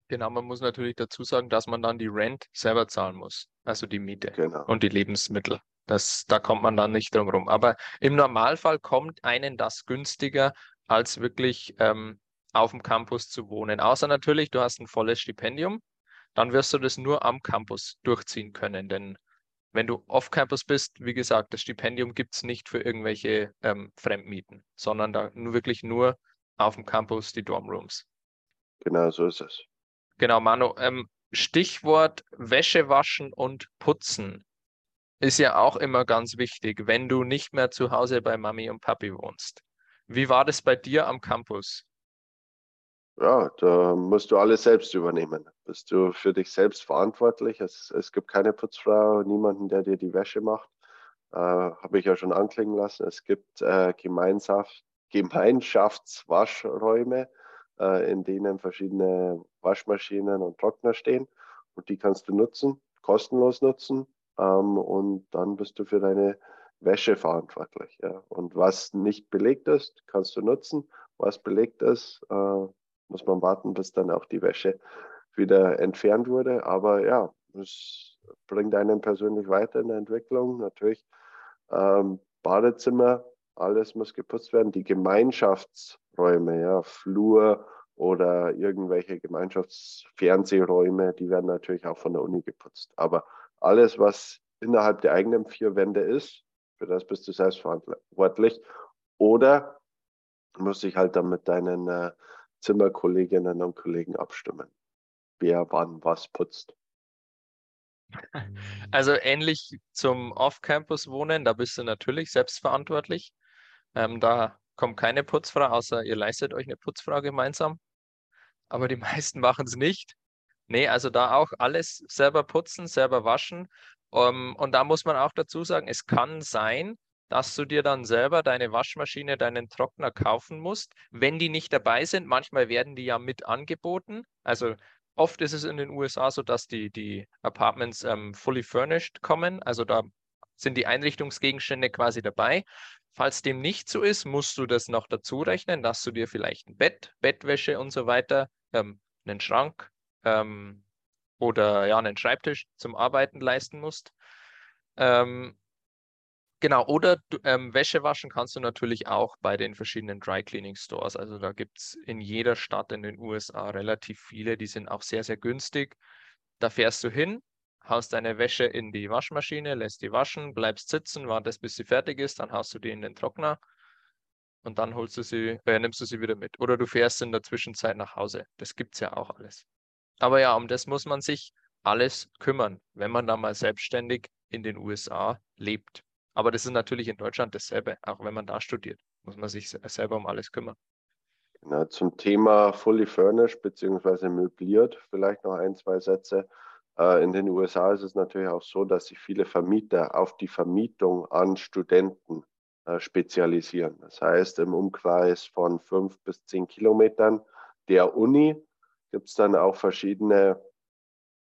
Genau, 0.09 0.31
man 0.31 0.47
muss 0.47 0.61
natürlich 0.61 0.97
dazu 0.97 1.23
sagen, 1.23 1.51
dass 1.51 1.66
man 1.66 1.83
dann 1.83 1.99
die 1.99 2.07
Rent 2.07 2.47
selber 2.53 2.88
zahlen 2.88 3.16
muss, 3.16 3.49
also 3.64 3.87
die 3.87 3.99
Miete 3.99 4.33
genau. 4.33 4.64
und 4.64 4.83
die 4.83 4.88
Lebensmittel. 4.88 5.61
Das, 5.87 6.25
da 6.27 6.38
kommt 6.38 6.62
man 6.62 6.77
dann 6.77 6.92
nicht 6.92 7.14
drum 7.14 7.29
rum. 7.29 7.49
Aber 7.49 7.77
im 8.01 8.16
Normalfall 8.16 8.79
kommt 8.79 9.23
einen 9.25 9.57
das 9.57 9.85
günstiger, 9.85 10.53
als 10.87 11.21
wirklich 11.21 11.75
ähm, 11.79 12.21
auf 12.53 12.71
dem 12.71 12.83
Campus 12.83 13.29
zu 13.29 13.49
wohnen. 13.49 13.81
Außer 13.81 14.07
natürlich, 14.07 14.51
du 14.51 14.61
hast 14.61 14.81
ein 14.81 14.87
volles 14.87 15.21
Stipendium 15.21 15.83
dann 16.34 16.52
wirst 16.52 16.72
du 16.72 16.78
das 16.78 16.98
nur 16.98 17.24
am 17.24 17.40
Campus 17.40 17.98
durchziehen 18.02 18.52
können. 18.52 18.88
Denn 18.88 19.18
wenn 19.72 19.86
du 19.86 20.02
off-Campus 20.06 20.64
bist, 20.64 20.92
wie 21.00 21.14
gesagt, 21.14 21.52
das 21.52 21.60
Stipendium 21.60 22.14
gibt 22.14 22.34
es 22.34 22.42
nicht 22.42 22.68
für 22.68 22.80
irgendwelche 22.80 23.52
ähm, 23.62 23.92
Fremdmieten, 23.96 24.64
sondern 24.74 25.12
da 25.12 25.30
nur 25.34 25.52
wirklich 25.52 25.82
nur 25.82 26.18
auf 26.56 26.74
dem 26.74 26.86
Campus 26.86 27.32
die 27.32 27.44
Dormrooms. 27.44 28.06
Genau, 28.80 29.10
so 29.10 29.26
ist 29.26 29.40
es. 29.40 29.62
Genau, 30.18 30.40
Manu. 30.40 30.74
Ähm, 30.78 31.08
Stichwort 31.30 32.24
Wäsche 32.32 32.88
waschen 32.88 33.32
und 33.32 33.68
putzen 33.78 34.44
ist 35.20 35.38
ja 35.38 35.56
auch 35.56 35.76
immer 35.76 36.04
ganz 36.04 36.38
wichtig, 36.38 36.86
wenn 36.86 37.08
du 37.08 37.24
nicht 37.24 37.52
mehr 37.52 37.70
zu 37.70 37.90
Hause 37.90 38.22
bei 38.22 38.36
Mami 38.36 38.70
und 38.70 38.80
Papi 38.80 39.12
wohnst. 39.12 39.62
Wie 40.06 40.28
war 40.28 40.44
das 40.44 40.62
bei 40.62 40.76
dir 40.76 41.06
am 41.06 41.20
Campus? 41.20 41.84
Ja, 43.20 43.50
da 43.59 43.96
musst 43.96 44.31
du 44.31 44.38
alles 44.38 44.62
selbst 44.62 44.94
übernehmen. 44.94 45.44
Bist 45.64 45.90
du 45.90 46.12
für 46.12 46.33
dich 46.33 46.52
selbst 46.52 46.85
verantwortlich. 46.85 47.61
Es, 47.61 47.92
es 47.96 48.12
gibt 48.12 48.28
keine 48.28 48.52
Putzfrau, 48.52 49.22
niemanden, 49.22 49.68
der 49.68 49.83
dir 49.83 49.96
die 49.96 50.14
Wäsche 50.14 50.40
macht. 50.40 50.68
Äh, 51.33 51.38
Habe 51.38 51.98
ich 51.98 52.04
ja 52.04 52.16
schon 52.16 52.33
anklingen 52.33 52.76
lassen. 52.76 53.07
Es 53.07 53.24
gibt 53.24 53.61
äh, 53.62 53.92
Gemeinschaft, 53.96 54.85
Gemeinschaftswaschräume. 55.11 57.28
äh, 57.81 58.11
in 58.11 58.24
denen 58.24 58.59
verschiedene 58.59 59.44
Waschmaschinen 59.62 60.42
und 60.42 60.59
Trockner 60.59 60.94
stehen. 60.94 61.28
Und 61.74 61.88
die 61.88 61.96
kannst 61.96 62.28
du 62.28 62.35
nutzen, 62.35 62.81
kostenlos 63.02 63.62
nutzen. 63.62 64.07
Ähm, 64.38 64.78
und 64.78 65.26
dann 65.33 65.57
bist 65.57 65.78
du 65.78 65.85
für 65.85 66.00
deine 66.00 66.38
Wäsche 66.81 67.16
verantwortlich. 67.16 67.98
Ja. 68.02 68.22
Und 68.28 68.54
was 68.54 68.94
nicht 68.94 69.31
belegt 69.31 69.68
ist, 69.68 70.02
kannst 70.07 70.37
du 70.37 70.42
nutzen. 70.42 70.88
Was 71.18 71.38
belegt 71.42 71.83
ist, 71.83 72.20
äh, 72.31 72.66
muss 73.09 73.25
man 73.27 73.42
warten, 73.42 73.75
bis 73.75 73.92
dann 73.92 74.11
auch 74.11 74.25
die 74.27 74.42
Wäsche 74.42 74.79
wieder 75.35 75.79
entfernt 75.79 76.29
wurde. 76.29 76.64
Aber 76.66 77.05
ja, 77.05 77.33
es 77.55 78.18
bringt 78.47 78.75
einen 78.75 79.01
persönlich 79.01 79.49
weiter 79.49 79.81
in 79.81 79.88
der 79.88 79.99
Entwicklung. 79.99 80.59
Natürlich 80.59 81.05
ähm, 81.71 82.21
Badezimmer, 82.42 83.25
alles 83.57 83.94
muss 83.94 84.14
geputzt 84.14 84.53
werden. 84.53 84.73
Die 84.73 84.85
Gemeinschaftsräume, 84.85 86.61
ja, 86.61 86.83
Flur 86.83 87.66
oder 87.97 88.55
irgendwelche 88.55 89.18
Gemeinschaftsfernsehräume, 89.18 91.14
die 91.14 91.31
werden 91.31 91.47
natürlich 91.47 91.87
auch 91.87 91.99
von 91.99 92.12
der 92.12 92.23
Uni 92.23 92.42
geputzt. 92.42 92.92
Aber 92.97 93.25
alles, 93.61 93.99
was 93.99 94.40
innerhalb 94.61 95.01
der 95.01 95.12
eigenen 95.12 95.47
vier 95.47 95.75
Wände 95.75 96.01
ist, 96.01 96.44
für 96.79 96.87
das 96.87 97.05
bist 97.05 97.27
du 97.27 97.33
selbst 97.33 97.61
verantwortlich. 97.61 98.61
Oder 99.18 99.81
musst 100.57 100.83
dich 100.85 100.97
halt 100.97 101.16
dann 101.16 101.29
mit 101.29 101.49
deinen 101.49 101.88
äh, 101.88 102.12
Zimmerkolleginnen 102.61 103.62
und 103.62 103.75
Kollegen 103.75 104.16
abstimmen, 104.16 104.71
wer 105.38 105.71
wann 105.71 106.03
was 106.05 106.29
putzt. 106.29 106.75
Also 108.90 109.12
ähnlich 109.12 109.79
zum 109.92 110.33
Off-Campus-Wohnen, 110.33 111.44
da 111.44 111.53
bist 111.53 111.77
du 111.77 111.83
natürlich 111.83 112.31
selbstverantwortlich. 112.31 113.33
Ähm, 113.94 114.18
da 114.21 114.59
kommt 114.77 114.97
keine 114.97 115.25
Putzfrau, 115.25 115.66
außer 115.66 116.05
ihr 116.05 116.16
leistet 116.16 116.55
euch 116.55 116.66
eine 116.66 116.77
Putzfrau 116.77 117.21
gemeinsam. 117.21 117.79
Aber 118.68 118.88
die 118.88 118.97
meisten 118.97 119.40
machen 119.40 119.66
es 119.66 119.77
nicht. 119.77 120.14
Nee, 120.68 120.88
also 120.88 121.11
da 121.11 121.35
auch 121.35 121.53
alles 121.59 122.05
selber 122.09 122.44
putzen, 122.44 122.87
selber 122.87 123.25
waschen. 123.25 123.68
Um, 124.11 124.29
ähm, 124.29 124.57
und 124.57 124.73
da 124.73 124.85
muss 124.85 125.05
man 125.05 125.16
auch 125.16 125.33
dazu 125.35 125.64
sagen, 125.64 125.87
es 125.87 126.07
kann 126.07 126.40
sein, 126.40 126.97
dass 127.28 127.54
du 127.54 127.64
dir 127.64 127.82
dann 127.82 128.04
selber 128.04 128.42
deine 128.42 128.72
Waschmaschine, 128.72 129.36
deinen 129.36 129.68
Trockner 129.68 130.10
kaufen 130.10 130.58
musst, 130.60 130.92
wenn 131.10 131.38
die 131.38 131.48
nicht 131.48 131.72
dabei 131.72 132.04
sind. 132.04 132.26
Manchmal 132.26 132.68
werden 132.68 132.96
die 132.96 133.04
ja 133.04 133.18
mit 133.18 133.46
angeboten. 133.46 134.24
Also 134.44 134.74
Oft 135.18 135.42
ist 135.42 135.52
es 135.52 135.64
in 135.64 135.76
den 135.76 135.90
USA 135.90 136.30
so, 136.30 136.44
dass 136.44 136.68
die, 136.68 136.90
die 136.90 137.26
Apartments 137.42 138.04
ähm, 138.04 138.34
fully 138.34 138.62
furnished 138.62 139.20
kommen. 139.20 139.60
Also 139.64 139.84
da 139.84 140.04
sind 140.54 140.76
die 140.76 140.86
Einrichtungsgegenstände 140.86 141.90
quasi 141.90 142.22
dabei. 142.22 142.64
Falls 143.14 143.42
dem 143.42 143.60
nicht 143.60 143.88
so 143.88 144.02
ist, 144.02 144.26
musst 144.26 144.56
du 144.58 144.66
das 144.66 144.86
noch 144.86 145.08
dazu 145.08 145.40
rechnen, 145.42 145.82
dass 145.82 146.04
du 146.04 146.12
dir 146.12 146.28
vielleicht 146.28 146.68
ein 146.68 146.76
Bett, 146.76 147.16
Bettwäsche 147.20 147.80
und 147.80 147.90
so 147.90 148.06
weiter, 148.06 148.48
ähm, 148.72 149.00
einen 149.26 149.40
Schrank 149.40 149.90
ähm, 150.22 150.84
oder 151.38 151.86
ja, 151.86 151.98
einen 151.98 152.16
Schreibtisch 152.16 152.68
zum 152.76 152.94
Arbeiten 152.94 153.40
leisten 153.40 153.80
musst. 153.80 154.12
Ähm, 154.96 155.58
Genau, 156.61 156.85
oder 156.87 157.18
ähm, 157.44 157.73
Wäsche 157.73 158.03
waschen 158.03 158.31
kannst 158.31 158.57
du 158.57 158.61
natürlich 158.61 159.07
auch 159.07 159.37
bei 159.40 159.57
den 159.57 159.77
verschiedenen 159.77 160.18
Dry 160.18 160.42
Cleaning 160.42 160.75
Stores. 160.75 161.14
Also 161.14 161.38
da 161.38 161.53
gibt 161.53 161.79
es 161.79 161.97
in 162.07 162.21
jeder 162.21 162.57
Stadt 162.57 162.90
in 162.90 163.03
den 163.03 163.18
USA 163.21 163.71
relativ 163.71 164.18
viele, 164.21 164.57
die 164.57 164.66
sind 164.66 164.88
auch 164.88 165.03
sehr, 165.03 165.23
sehr 165.23 165.37
günstig. 165.37 165.94
Da 166.59 166.68
fährst 166.68 167.05
du 167.05 167.11
hin, 167.11 167.42
haust 167.88 168.12
deine 168.12 168.38
Wäsche 168.38 168.64
in 168.64 168.90
die 168.90 169.09
Waschmaschine, 169.09 169.77
lässt 169.77 170.03
die 170.03 170.11
waschen, 170.11 170.53
bleibst 170.53 170.88
sitzen, 170.88 171.29
wartest, 171.29 171.61
bis 171.61 171.77
sie 171.77 171.85
fertig 171.85 172.18
ist, 172.18 172.40
dann 172.40 172.51
haust 172.51 172.75
du 172.75 172.81
die 172.81 172.90
in 172.90 173.03
den 173.03 173.14
Trockner 173.14 173.61
und 174.64 174.79
dann 174.79 174.97
holst 174.97 175.16
du 175.16 175.23
sie, 175.23 175.59
äh, 175.64 175.79
nimmst 175.79 176.01
du 176.01 176.07
sie 176.07 176.21
wieder 176.21 176.35
mit. 176.35 176.59
Oder 176.59 176.77
du 176.77 176.87
fährst 176.87 177.23
in 177.23 177.31
der 177.31 177.42
Zwischenzeit 177.42 177.97
nach 177.97 178.16
Hause. 178.16 178.44
Das 178.57 178.75
gibt 178.75 178.94
es 178.94 179.01
ja 179.01 179.16
auch 179.16 179.31
alles. 179.31 179.64
Aber 180.18 180.40
ja, 180.40 180.55
um 180.55 180.66
das 180.66 180.88
muss 180.88 181.07
man 181.07 181.21
sich 181.21 181.53
alles 181.85 182.29
kümmern, 182.40 182.81
wenn 182.94 183.12
man 183.12 183.29
da 183.29 183.37
mal 183.37 183.55
selbstständig 183.55 184.27
in 184.51 184.64
den 184.64 184.77
USA 184.77 185.38
lebt. 185.57 186.03
Aber 186.38 186.53
das 186.53 186.64
ist 186.64 186.70
natürlich 186.70 187.09
in 187.09 187.16
Deutschland 187.16 187.53
dasselbe. 187.57 187.98
Auch 188.01 188.20
wenn 188.20 188.33
man 188.33 188.46
da 188.46 188.61
studiert, 188.61 189.01
muss 189.24 189.37
man 189.37 189.48
sich 189.48 189.70
selber 189.70 190.14
um 190.14 190.29
alles 190.29 190.53
kümmern. 190.53 190.77
Genau, 191.61 191.85
zum 191.87 192.16
Thema 192.16 192.72
fully 192.72 193.07
furnished 193.07 193.61
bzw. 193.61 194.29
möbliert 194.29 194.96
vielleicht 195.11 195.42
noch 195.42 195.55
ein, 195.55 195.74
zwei 195.74 195.98
Sätze. 195.98 196.48
Äh, 196.96 197.24
in 197.24 197.33
den 197.33 197.48
USA 197.48 197.92
ist 197.92 198.05
es 198.05 198.14
natürlich 198.14 198.46
auch 198.46 198.62
so, 198.62 198.85
dass 198.85 199.07
sich 199.07 199.18
viele 199.18 199.46
Vermieter 199.46 200.14
auf 200.14 200.37
die 200.37 200.46
Vermietung 200.46 201.27
an 201.33 201.57
Studenten 201.57 202.44
äh, 202.85 203.01
spezialisieren. 203.01 203.98
Das 203.98 204.22
heißt, 204.22 204.61
im 204.61 204.74
Umkreis 204.74 205.44
von 205.44 205.81
fünf 205.81 206.20
bis 206.20 206.44
zehn 206.44 206.68
Kilometern 206.68 207.40
der 207.88 208.16
Uni 208.16 208.55
gibt 209.11 209.27
es 209.27 209.35
dann 209.35 209.57
auch 209.57 209.74
verschiedene 209.74 210.62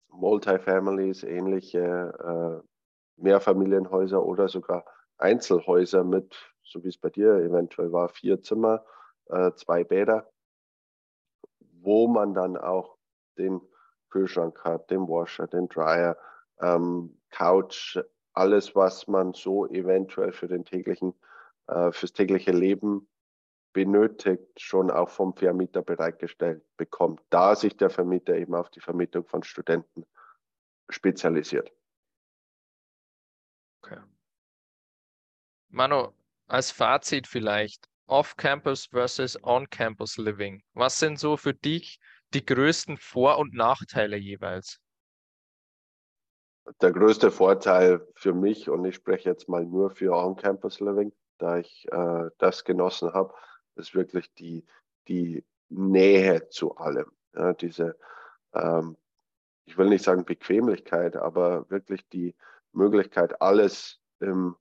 Multifamilies, 0.06 1.24
ähnliche 1.24 2.62
äh, 2.62 2.73
Mehrfamilienhäuser 3.16 4.24
oder 4.24 4.48
sogar 4.48 4.84
Einzelhäuser 5.18 6.04
mit, 6.04 6.34
so 6.62 6.82
wie 6.82 6.88
es 6.88 6.98
bei 6.98 7.10
dir 7.10 7.36
eventuell 7.36 7.92
war, 7.92 8.08
vier 8.08 8.42
Zimmer, 8.42 8.84
äh, 9.26 9.52
zwei 9.52 9.84
Bäder, 9.84 10.30
wo 11.60 12.08
man 12.08 12.34
dann 12.34 12.56
auch 12.56 12.96
den 13.38 13.60
Kühlschrank 14.10 14.62
hat, 14.64 14.90
den 14.90 15.08
Washer, 15.08 15.46
den 15.46 15.68
Dryer, 15.68 16.16
ähm, 16.60 17.20
Couch, 17.30 17.98
alles, 18.32 18.74
was 18.74 19.06
man 19.06 19.32
so 19.32 19.66
eventuell 19.66 20.32
für 20.32 20.48
den 20.48 20.64
täglichen, 20.64 21.14
äh, 21.66 21.92
fürs 21.92 22.12
tägliche 22.12 22.52
Leben 22.52 23.08
benötigt, 23.72 24.60
schon 24.60 24.90
auch 24.90 25.08
vom 25.08 25.34
Vermieter 25.34 25.82
bereitgestellt 25.82 26.64
bekommt, 26.76 27.20
da 27.30 27.56
sich 27.56 27.76
der 27.76 27.90
Vermieter 27.90 28.34
eben 28.36 28.54
auf 28.54 28.70
die 28.70 28.80
Vermietung 28.80 29.24
von 29.26 29.42
Studenten 29.42 30.06
spezialisiert. 30.88 31.72
Manu, 35.74 36.12
als 36.46 36.70
Fazit 36.70 37.26
vielleicht, 37.26 37.88
Off-Campus 38.06 38.86
versus 38.86 39.36
On-Campus 39.42 40.18
Living. 40.18 40.62
Was 40.74 41.00
sind 41.00 41.18
so 41.18 41.36
für 41.36 41.52
dich 41.52 41.98
die 42.32 42.46
größten 42.46 42.96
Vor- 42.96 43.38
und 43.38 43.54
Nachteile 43.54 44.16
jeweils? 44.16 44.78
Der 46.80 46.92
größte 46.92 47.32
Vorteil 47.32 48.06
für 48.14 48.32
mich, 48.32 48.68
und 48.68 48.84
ich 48.84 48.94
spreche 48.94 49.28
jetzt 49.28 49.48
mal 49.48 49.64
nur 49.64 49.90
für 49.90 50.14
On-Campus 50.14 50.78
Living, 50.78 51.12
da 51.38 51.58
ich 51.58 51.86
äh, 51.90 52.30
das 52.38 52.62
genossen 52.62 53.12
habe, 53.12 53.34
ist 53.74 53.94
wirklich 53.94 54.32
die, 54.34 54.64
die 55.08 55.44
Nähe 55.70 56.48
zu 56.50 56.76
allem. 56.76 57.10
Ja, 57.34 57.52
diese, 57.52 57.98
ähm, 58.52 58.96
ich 59.64 59.76
will 59.76 59.88
nicht 59.88 60.04
sagen 60.04 60.24
Bequemlichkeit, 60.24 61.16
aber 61.16 61.68
wirklich 61.68 62.08
die, 62.10 62.36
Möglichkeit, 62.74 63.40
alles 63.40 64.00
im 64.20 64.56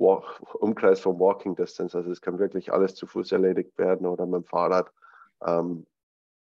Umkreis 0.00 1.00
von 1.00 1.18
Walking 1.18 1.54
Distance, 1.54 1.96
also 1.96 2.10
es 2.10 2.20
kann 2.20 2.38
wirklich 2.38 2.72
alles 2.72 2.94
zu 2.94 3.06
Fuß 3.06 3.32
erledigt 3.32 3.76
werden 3.78 4.06
oder 4.06 4.26
mit 4.26 4.42
dem 4.42 4.44
Fahrrad. 4.44 4.90
Ähm, 5.44 5.86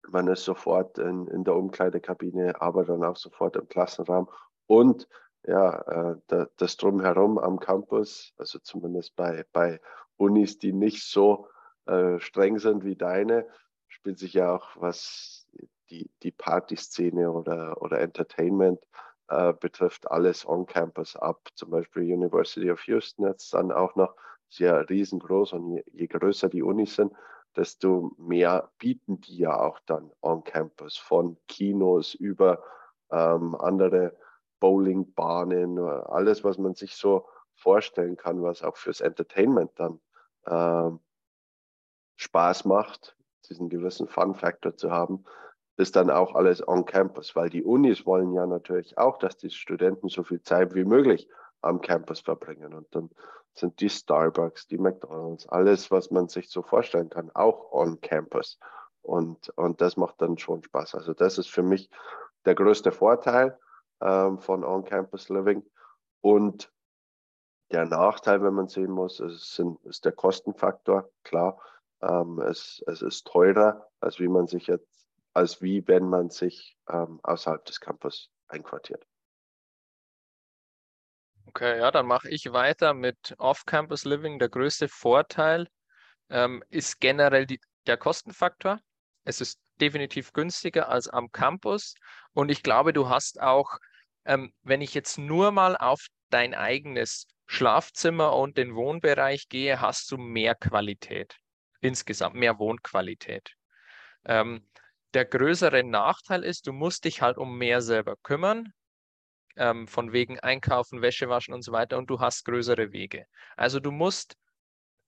man 0.08 0.28
ist 0.28 0.44
sofort 0.44 0.98
in, 0.98 1.26
in 1.28 1.44
der 1.44 1.56
Umkleidekabine, 1.56 2.60
aber 2.60 2.84
dann 2.84 3.04
auch 3.04 3.16
sofort 3.16 3.56
im 3.56 3.68
Klassenraum. 3.68 4.28
Und 4.66 5.08
ja, 5.44 6.14
äh, 6.28 6.46
das 6.56 6.76
Drumherum 6.76 7.38
am 7.38 7.58
Campus, 7.60 8.32
also 8.36 8.58
zumindest 8.58 9.14
bei, 9.16 9.44
bei 9.52 9.80
Unis, 10.16 10.58
die 10.58 10.72
nicht 10.72 11.04
so 11.04 11.48
äh, 11.86 12.18
streng 12.18 12.58
sind 12.58 12.84
wie 12.84 12.96
deine, 12.96 13.46
spielt 13.88 14.18
sich 14.18 14.34
ja 14.34 14.54
auch 14.54 14.70
was 14.76 15.46
die, 15.90 16.10
die 16.22 16.32
Partyszene 16.32 17.30
oder, 17.30 17.80
oder 17.80 18.00
Entertainment 18.00 18.80
äh, 19.28 19.52
betrifft 19.52 20.10
alles 20.10 20.46
on 20.46 20.66
Campus 20.66 21.16
ab. 21.16 21.48
Zum 21.54 21.70
Beispiel 21.70 22.02
University 22.02 22.70
of 22.70 22.86
Houston 22.86 23.26
jetzt 23.26 23.52
dann 23.54 23.72
auch 23.72 23.96
noch 23.96 24.14
sehr 24.48 24.88
riesengroß 24.88 25.54
und 25.54 25.74
je, 25.74 25.84
je 25.92 26.06
größer 26.06 26.48
die 26.48 26.62
Unis 26.62 26.94
sind, 26.94 27.12
desto 27.56 28.12
mehr 28.18 28.70
bieten 28.78 29.20
die 29.20 29.38
ja 29.38 29.58
auch 29.58 29.80
dann 29.86 30.10
on 30.20 30.44
Campus 30.44 30.96
von 30.96 31.36
Kinos 31.48 32.14
über 32.14 32.62
ähm, 33.10 33.54
andere 33.56 34.16
Bowlingbahnen, 34.60 35.78
alles, 35.78 36.44
was 36.44 36.58
man 36.58 36.74
sich 36.74 36.94
so 36.94 37.26
vorstellen 37.54 38.16
kann, 38.16 38.42
was 38.42 38.62
auch 38.62 38.76
fürs 38.76 39.00
Entertainment 39.00 39.70
dann 39.76 40.00
ähm, 40.46 41.00
Spaß 42.16 42.64
macht, 42.64 43.16
diesen 43.48 43.68
gewissen 43.68 44.08
Fun-Factor 44.08 44.76
zu 44.76 44.90
haben, 44.90 45.24
ist 45.76 45.96
dann 45.96 46.10
auch 46.10 46.34
alles 46.34 46.66
on 46.66 46.84
Campus, 46.84 47.36
weil 47.36 47.50
die 47.50 47.62
Unis 47.64 48.06
wollen 48.06 48.32
ja 48.32 48.46
natürlich 48.46 48.96
auch, 48.98 49.18
dass 49.18 49.36
die 49.36 49.50
Studenten 49.50 50.08
so 50.08 50.22
viel 50.22 50.42
Zeit 50.42 50.74
wie 50.74 50.84
möglich 50.84 51.28
am 51.60 51.80
Campus 51.80 52.20
verbringen. 52.20 52.74
Und 52.74 52.86
dann 52.94 53.10
sind 53.54 53.80
die 53.80 53.88
Starbucks, 53.90 54.66
die 54.68 54.78
McDonalds, 54.78 55.48
alles, 55.48 55.90
was 55.90 56.10
man 56.10 56.28
sich 56.28 56.50
so 56.50 56.62
vorstellen 56.62 57.08
kann, 57.10 57.30
auch 57.34 57.72
on 57.72 58.00
Campus. 58.00 58.58
Und, 59.02 59.50
und 59.56 59.80
das 59.80 59.96
macht 59.96 60.20
dann 60.20 60.38
schon 60.38 60.62
Spaß. 60.62 60.94
Also 60.94 61.14
das 61.14 61.38
ist 61.38 61.48
für 61.48 61.62
mich 61.62 61.90
der 62.44 62.54
größte 62.54 62.92
Vorteil 62.92 63.58
ähm, 64.00 64.38
von 64.38 64.64
On-Campus 64.64 65.28
Living. 65.28 65.62
Und 66.20 66.72
der 67.70 67.86
Nachteil, 67.86 68.42
wenn 68.42 68.54
man 68.54 68.68
sehen 68.68 68.90
muss, 68.90 69.20
ist, 69.20 69.62
ist 69.84 70.04
der 70.04 70.12
Kostenfaktor. 70.12 71.08
Klar, 71.22 71.58
äh, 71.58 71.76
Ähm, 72.02 72.40
es, 72.40 72.82
es 72.86 73.02
ist 73.02 73.26
teurer, 73.26 73.88
als 74.00 74.20
wie 74.20 74.28
man 74.28 74.46
sich 74.46 74.66
jetzt, 74.66 74.95
als 75.36 75.60
wie 75.60 75.86
wenn 75.86 76.08
man 76.08 76.30
sich 76.30 76.78
ähm, 76.88 77.20
außerhalb 77.22 77.62
des 77.66 77.78
Campus 77.78 78.32
einquartiert. 78.48 79.06
Okay, 81.44 81.78
ja, 81.78 81.90
dann 81.90 82.06
mache 82.06 82.30
ich 82.30 82.52
weiter 82.52 82.94
mit 82.94 83.34
Off-Campus 83.36 84.06
Living. 84.06 84.38
Der 84.38 84.48
größte 84.48 84.88
Vorteil 84.88 85.68
ähm, 86.30 86.64
ist 86.70 87.00
generell 87.00 87.44
die, 87.44 87.60
der 87.86 87.98
Kostenfaktor. 87.98 88.80
Es 89.24 89.42
ist 89.42 89.60
definitiv 89.78 90.32
günstiger 90.32 90.88
als 90.88 91.06
am 91.06 91.30
Campus. 91.30 91.94
Und 92.32 92.48
ich 92.48 92.62
glaube, 92.62 92.94
du 92.94 93.10
hast 93.10 93.38
auch, 93.38 93.78
ähm, 94.24 94.54
wenn 94.62 94.80
ich 94.80 94.94
jetzt 94.94 95.18
nur 95.18 95.52
mal 95.52 95.76
auf 95.76 96.06
dein 96.30 96.54
eigenes 96.54 97.26
Schlafzimmer 97.44 98.34
und 98.34 98.56
den 98.56 98.74
Wohnbereich 98.74 99.50
gehe, 99.50 99.82
hast 99.82 100.10
du 100.10 100.16
mehr 100.16 100.54
Qualität. 100.54 101.36
Insgesamt 101.82 102.36
mehr 102.36 102.58
Wohnqualität. 102.58 103.52
Ähm, 104.24 104.66
der 105.14 105.24
größere 105.24 105.84
Nachteil 105.84 106.44
ist, 106.44 106.66
du 106.66 106.72
musst 106.72 107.04
dich 107.04 107.22
halt 107.22 107.38
um 107.38 107.56
mehr 107.56 107.80
selber 107.80 108.16
kümmern, 108.22 108.72
ähm, 109.56 109.88
von 109.88 110.12
wegen 110.12 110.38
Einkaufen, 110.40 111.02
Wäsche 111.02 111.28
waschen 111.28 111.54
und 111.54 111.62
so 111.62 111.72
weiter, 111.72 111.98
und 111.98 112.10
du 112.10 112.20
hast 112.20 112.44
größere 112.44 112.92
Wege. 112.92 113.26
Also 113.56 113.80
du 113.80 113.90
musst 113.90 114.36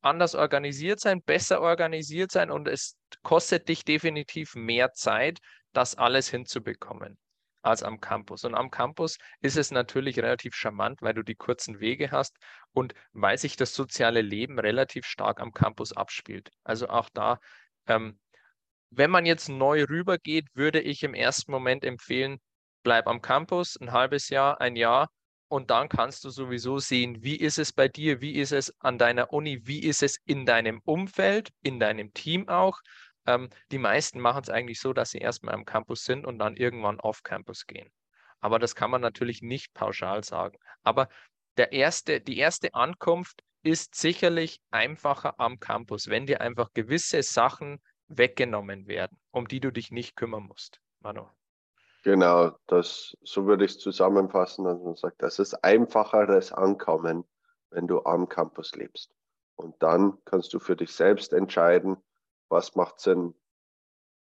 anders 0.00 0.34
organisiert 0.34 1.00
sein, 1.00 1.22
besser 1.22 1.61
organisiert 1.61 2.30
sein 2.30 2.50
und 2.50 2.68
es 2.68 2.96
kostet 3.22 3.68
dich 3.68 3.84
definitiv 3.84 4.54
mehr 4.54 4.92
Zeit, 4.92 5.38
das 5.72 5.96
alles 5.96 6.28
hinzubekommen 6.28 7.18
als 7.62 7.82
am 7.82 8.00
Campus. 8.00 8.44
Und 8.44 8.54
am 8.54 8.70
Campus 8.70 9.18
ist 9.40 9.56
es 9.56 9.70
natürlich 9.70 10.18
relativ 10.18 10.54
charmant, 10.54 11.02
weil 11.02 11.14
du 11.14 11.22
die 11.22 11.34
kurzen 11.34 11.80
Wege 11.80 12.11
hast 12.11 12.37
und 12.72 12.94
weil 13.12 13.37
sich 13.38 13.56
das 13.56 13.74
soziale 13.74 14.22
Leben 14.22 14.58
relativ 14.58 15.04
stark 15.04 15.40
am 15.40 15.52
Campus 15.52 15.92
abspielt. 15.92 16.50
Also 16.64 16.88
auch 16.88 17.11
da, 17.12 17.38
ähm, 17.87 18.18
wenn 18.90 19.11
man 19.11 19.27
jetzt 19.27 19.48
neu 19.48 19.85
rübergeht, 19.85 20.46
würde 20.55 20.81
ich 20.81 21.03
im 21.03 21.14
ersten 21.14 21.53
Moment 21.53 21.85
empfehlen, 21.85 22.38
bleib 22.83 23.07
am 23.07 23.20
Campus 23.20 23.77
ein 23.81 23.92
halbes 23.92 24.29
Jahr, 24.29 24.61
ein 24.61 24.77
Jahr 24.77 25.09
und 25.48 25.70
dann 25.70 25.88
kannst 25.88 26.24
du 26.24 26.31
sowieso 26.31 26.79
sehen, 26.79 27.22
wie 27.22 27.37
ist 27.37 27.59
es 27.59 27.72
bei 27.72 27.88
dir, 27.88 28.20
wie 28.20 28.35
ist 28.35 28.53
es 28.53 28.72
an 28.81 28.98
deiner 28.98 29.33
Uni, 29.33 29.66
wie 29.66 29.81
ist 29.81 30.03
es 30.03 30.18
in 30.24 30.46
deinem 30.46 30.81
Umfeld, 30.85 31.51
in 31.62 31.81
deinem 31.81 32.12
Team 32.12 32.48
auch. 32.48 32.81
Ähm, 33.27 33.48
die 33.70 33.79
meisten 33.79 34.20
machen 34.20 34.42
es 34.42 34.51
eigentlich 34.51 34.81
so, 34.81 34.92
dass 34.92 35.11
sie 35.11 35.18
erstmal 35.18 35.55
am 35.55 35.64
Campus 35.64 36.05
sind 36.05 36.27
und 36.27 36.38
dann 36.38 36.57
irgendwann 36.57 37.01
off 37.01 37.22
Campus 37.22 37.66
gehen. 37.66 37.90
Aber 38.40 38.59
das 38.59 38.74
kann 38.74 38.90
man 38.90 39.01
natürlich 39.01 39.42
nicht 39.42 39.74
pauschal 39.74 40.22
sagen. 40.22 40.59
Aber 40.83 41.09
der 41.57 41.72
erste, 41.72 42.20
die 42.20 42.38
erste 42.38 42.74
Ankunft 42.74 43.42
ist 43.62 43.94
sicherlich 43.94 44.61
einfacher 44.70 45.40
am 45.40 45.59
Campus, 45.59 46.09
wenn 46.09 46.27
dir 46.27 46.40
einfach 46.40 46.72
gewisse 46.72 47.22
Sachen 47.22 47.81
weggenommen 48.09 48.87
werden, 48.87 49.18
um 49.31 49.49
die 49.49 49.61
du 49.61 49.71
dich 49.71 49.90
nicht 49.90 50.16
kümmern 50.16 50.44
musst. 50.44 50.81
Manu. 51.01 51.27
Genau, 52.05 52.57
das, 52.66 53.16
so 53.23 53.47
würde 53.47 53.64
ich 53.64 53.73
es 53.73 53.79
zusammenfassen, 53.79 54.64
dass 54.64 54.79
man 54.81 54.97
sagt, 54.97 55.23
das 55.23 55.38
ist 55.38 55.55
einfacheres 55.64 56.53
Ankommen, 56.53 57.25
wenn 57.71 57.87
du 57.87 58.03
am 58.05 58.29
Campus 58.29 58.75
lebst. 58.75 59.12
Und 59.57 59.83
dann 59.83 60.16
kannst 60.25 60.55
du 60.55 60.61
für 60.61 60.77
dich 60.77 60.92
selbst 60.92 61.33
entscheiden, 61.33 61.97
was 62.49 62.77
macht 62.77 63.01
Sinn 63.01 63.35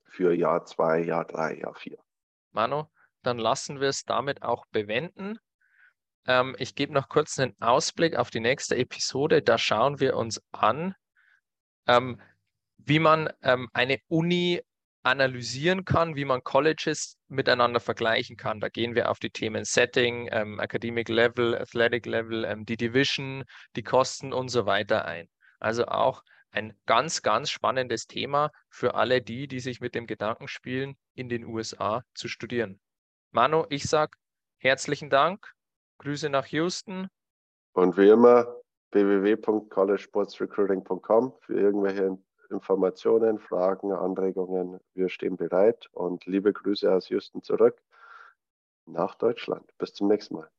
für 0.05 0.35
Jahr 0.35 0.65
zwei, 0.67 1.01
Jahr 1.01 1.25
drei, 1.25 1.59
Jahr 1.59 1.75
vier. 1.75 1.99
Manu, 2.53 2.85
dann 3.23 3.39
lassen 3.39 3.81
wir 3.81 3.89
es 3.89 4.05
damit 4.05 4.43
auch 4.43 4.67
bewenden. 4.67 5.39
Ähm, 6.27 6.55
ich 6.59 6.75
gebe 6.75 6.93
noch 6.93 7.09
kurz 7.09 7.39
einen 7.39 7.61
Ausblick 7.61 8.17
auf 8.17 8.31
die 8.31 8.41
nächste 8.41 8.77
Episode. 8.77 9.43
Da 9.43 9.57
schauen 9.59 10.01
wir 10.01 10.17
uns 10.17 10.43
an, 10.53 10.95
ähm, 11.87 12.21
wie 12.85 12.99
man 12.99 13.31
ähm, 13.43 13.69
eine 13.73 13.99
Uni 14.09 14.61
analysieren 15.05 15.85
kann, 15.85 16.15
wie 16.15 16.25
man 16.25 16.45
Colleges 16.45 17.19
miteinander 17.29 17.81
vergleichen 17.81 18.37
kann. 18.37 18.61
Da 18.61 18.69
gehen 18.69 18.95
wir 18.95 19.11
auf 19.11 19.19
die 19.19 19.31
Themen 19.31 19.65
Setting, 19.65 20.29
ähm, 20.31 20.61
Academic 20.61 21.09
Level, 21.09 21.57
Athletic 21.57 22.07
Level, 22.07 22.45
ähm, 22.45 22.65
die 22.65 22.77
Division, 22.77 23.45
die 23.75 23.83
Kosten 23.83 24.33
und 24.33 24.49
so 24.49 24.65
weiter 24.67 25.05
ein. 25.05 25.29
Also 25.59 25.87
auch 25.87 26.23
ein 26.53 26.79
ganz, 26.87 27.23
ganz 27.23 27.51
spannendes 27.51 28.07
Thema 28.07 28.53
für 28.69 28.95
alle 28.95 29.21
die, 29.23 29.49
die 29.49 29.61
sich 29.61 29.81
mit 29.81 29.95
dem 29.95 30.07
Gedanken 30.07 30.49
spielen, 30.49 30.97
in 31.15 31.29
den 31.29 31.45
USA 31.45 32.03
zu 32.15 32.29
studieren. 32.29 32.81
Manu, 33.33 33.67
ich 33.71 33.85
sage 33.85 34.17
herzlichen 34.59 35.11
Dank, 35.11 35.53
Grüße 35.99 36.31
nach 36.31 36.47
Houston. 36.47 37.09
Und 37.73 37.97
wie 37.97 38.09
immer 38.09 38.47
www.collegesportsrecruiting.com 38.93 41.35
für 41.41 41.59
irgendwelche 41.59 42.19
Informationen, 42.53 43.39
Fragen, 43.39 43.93
Anregungen. 43.93 44.79
Wir 44.95 45.09
stehen 45.09 45.37
bereit 45.37 45.89
und 45.93 46.27
liebe 46.27 46.53
Grüße 46.53 46.93
aus 46.93 47.09
Houston 47.09 47.43
zurück 47.43 47.83
nach 48.87 49.17
Deutschland. 49.17 49.77
Bis 49.79 49.95
zum 49.95 50.09
nächsten 50.09 50.37
Mal. 50.37 50.53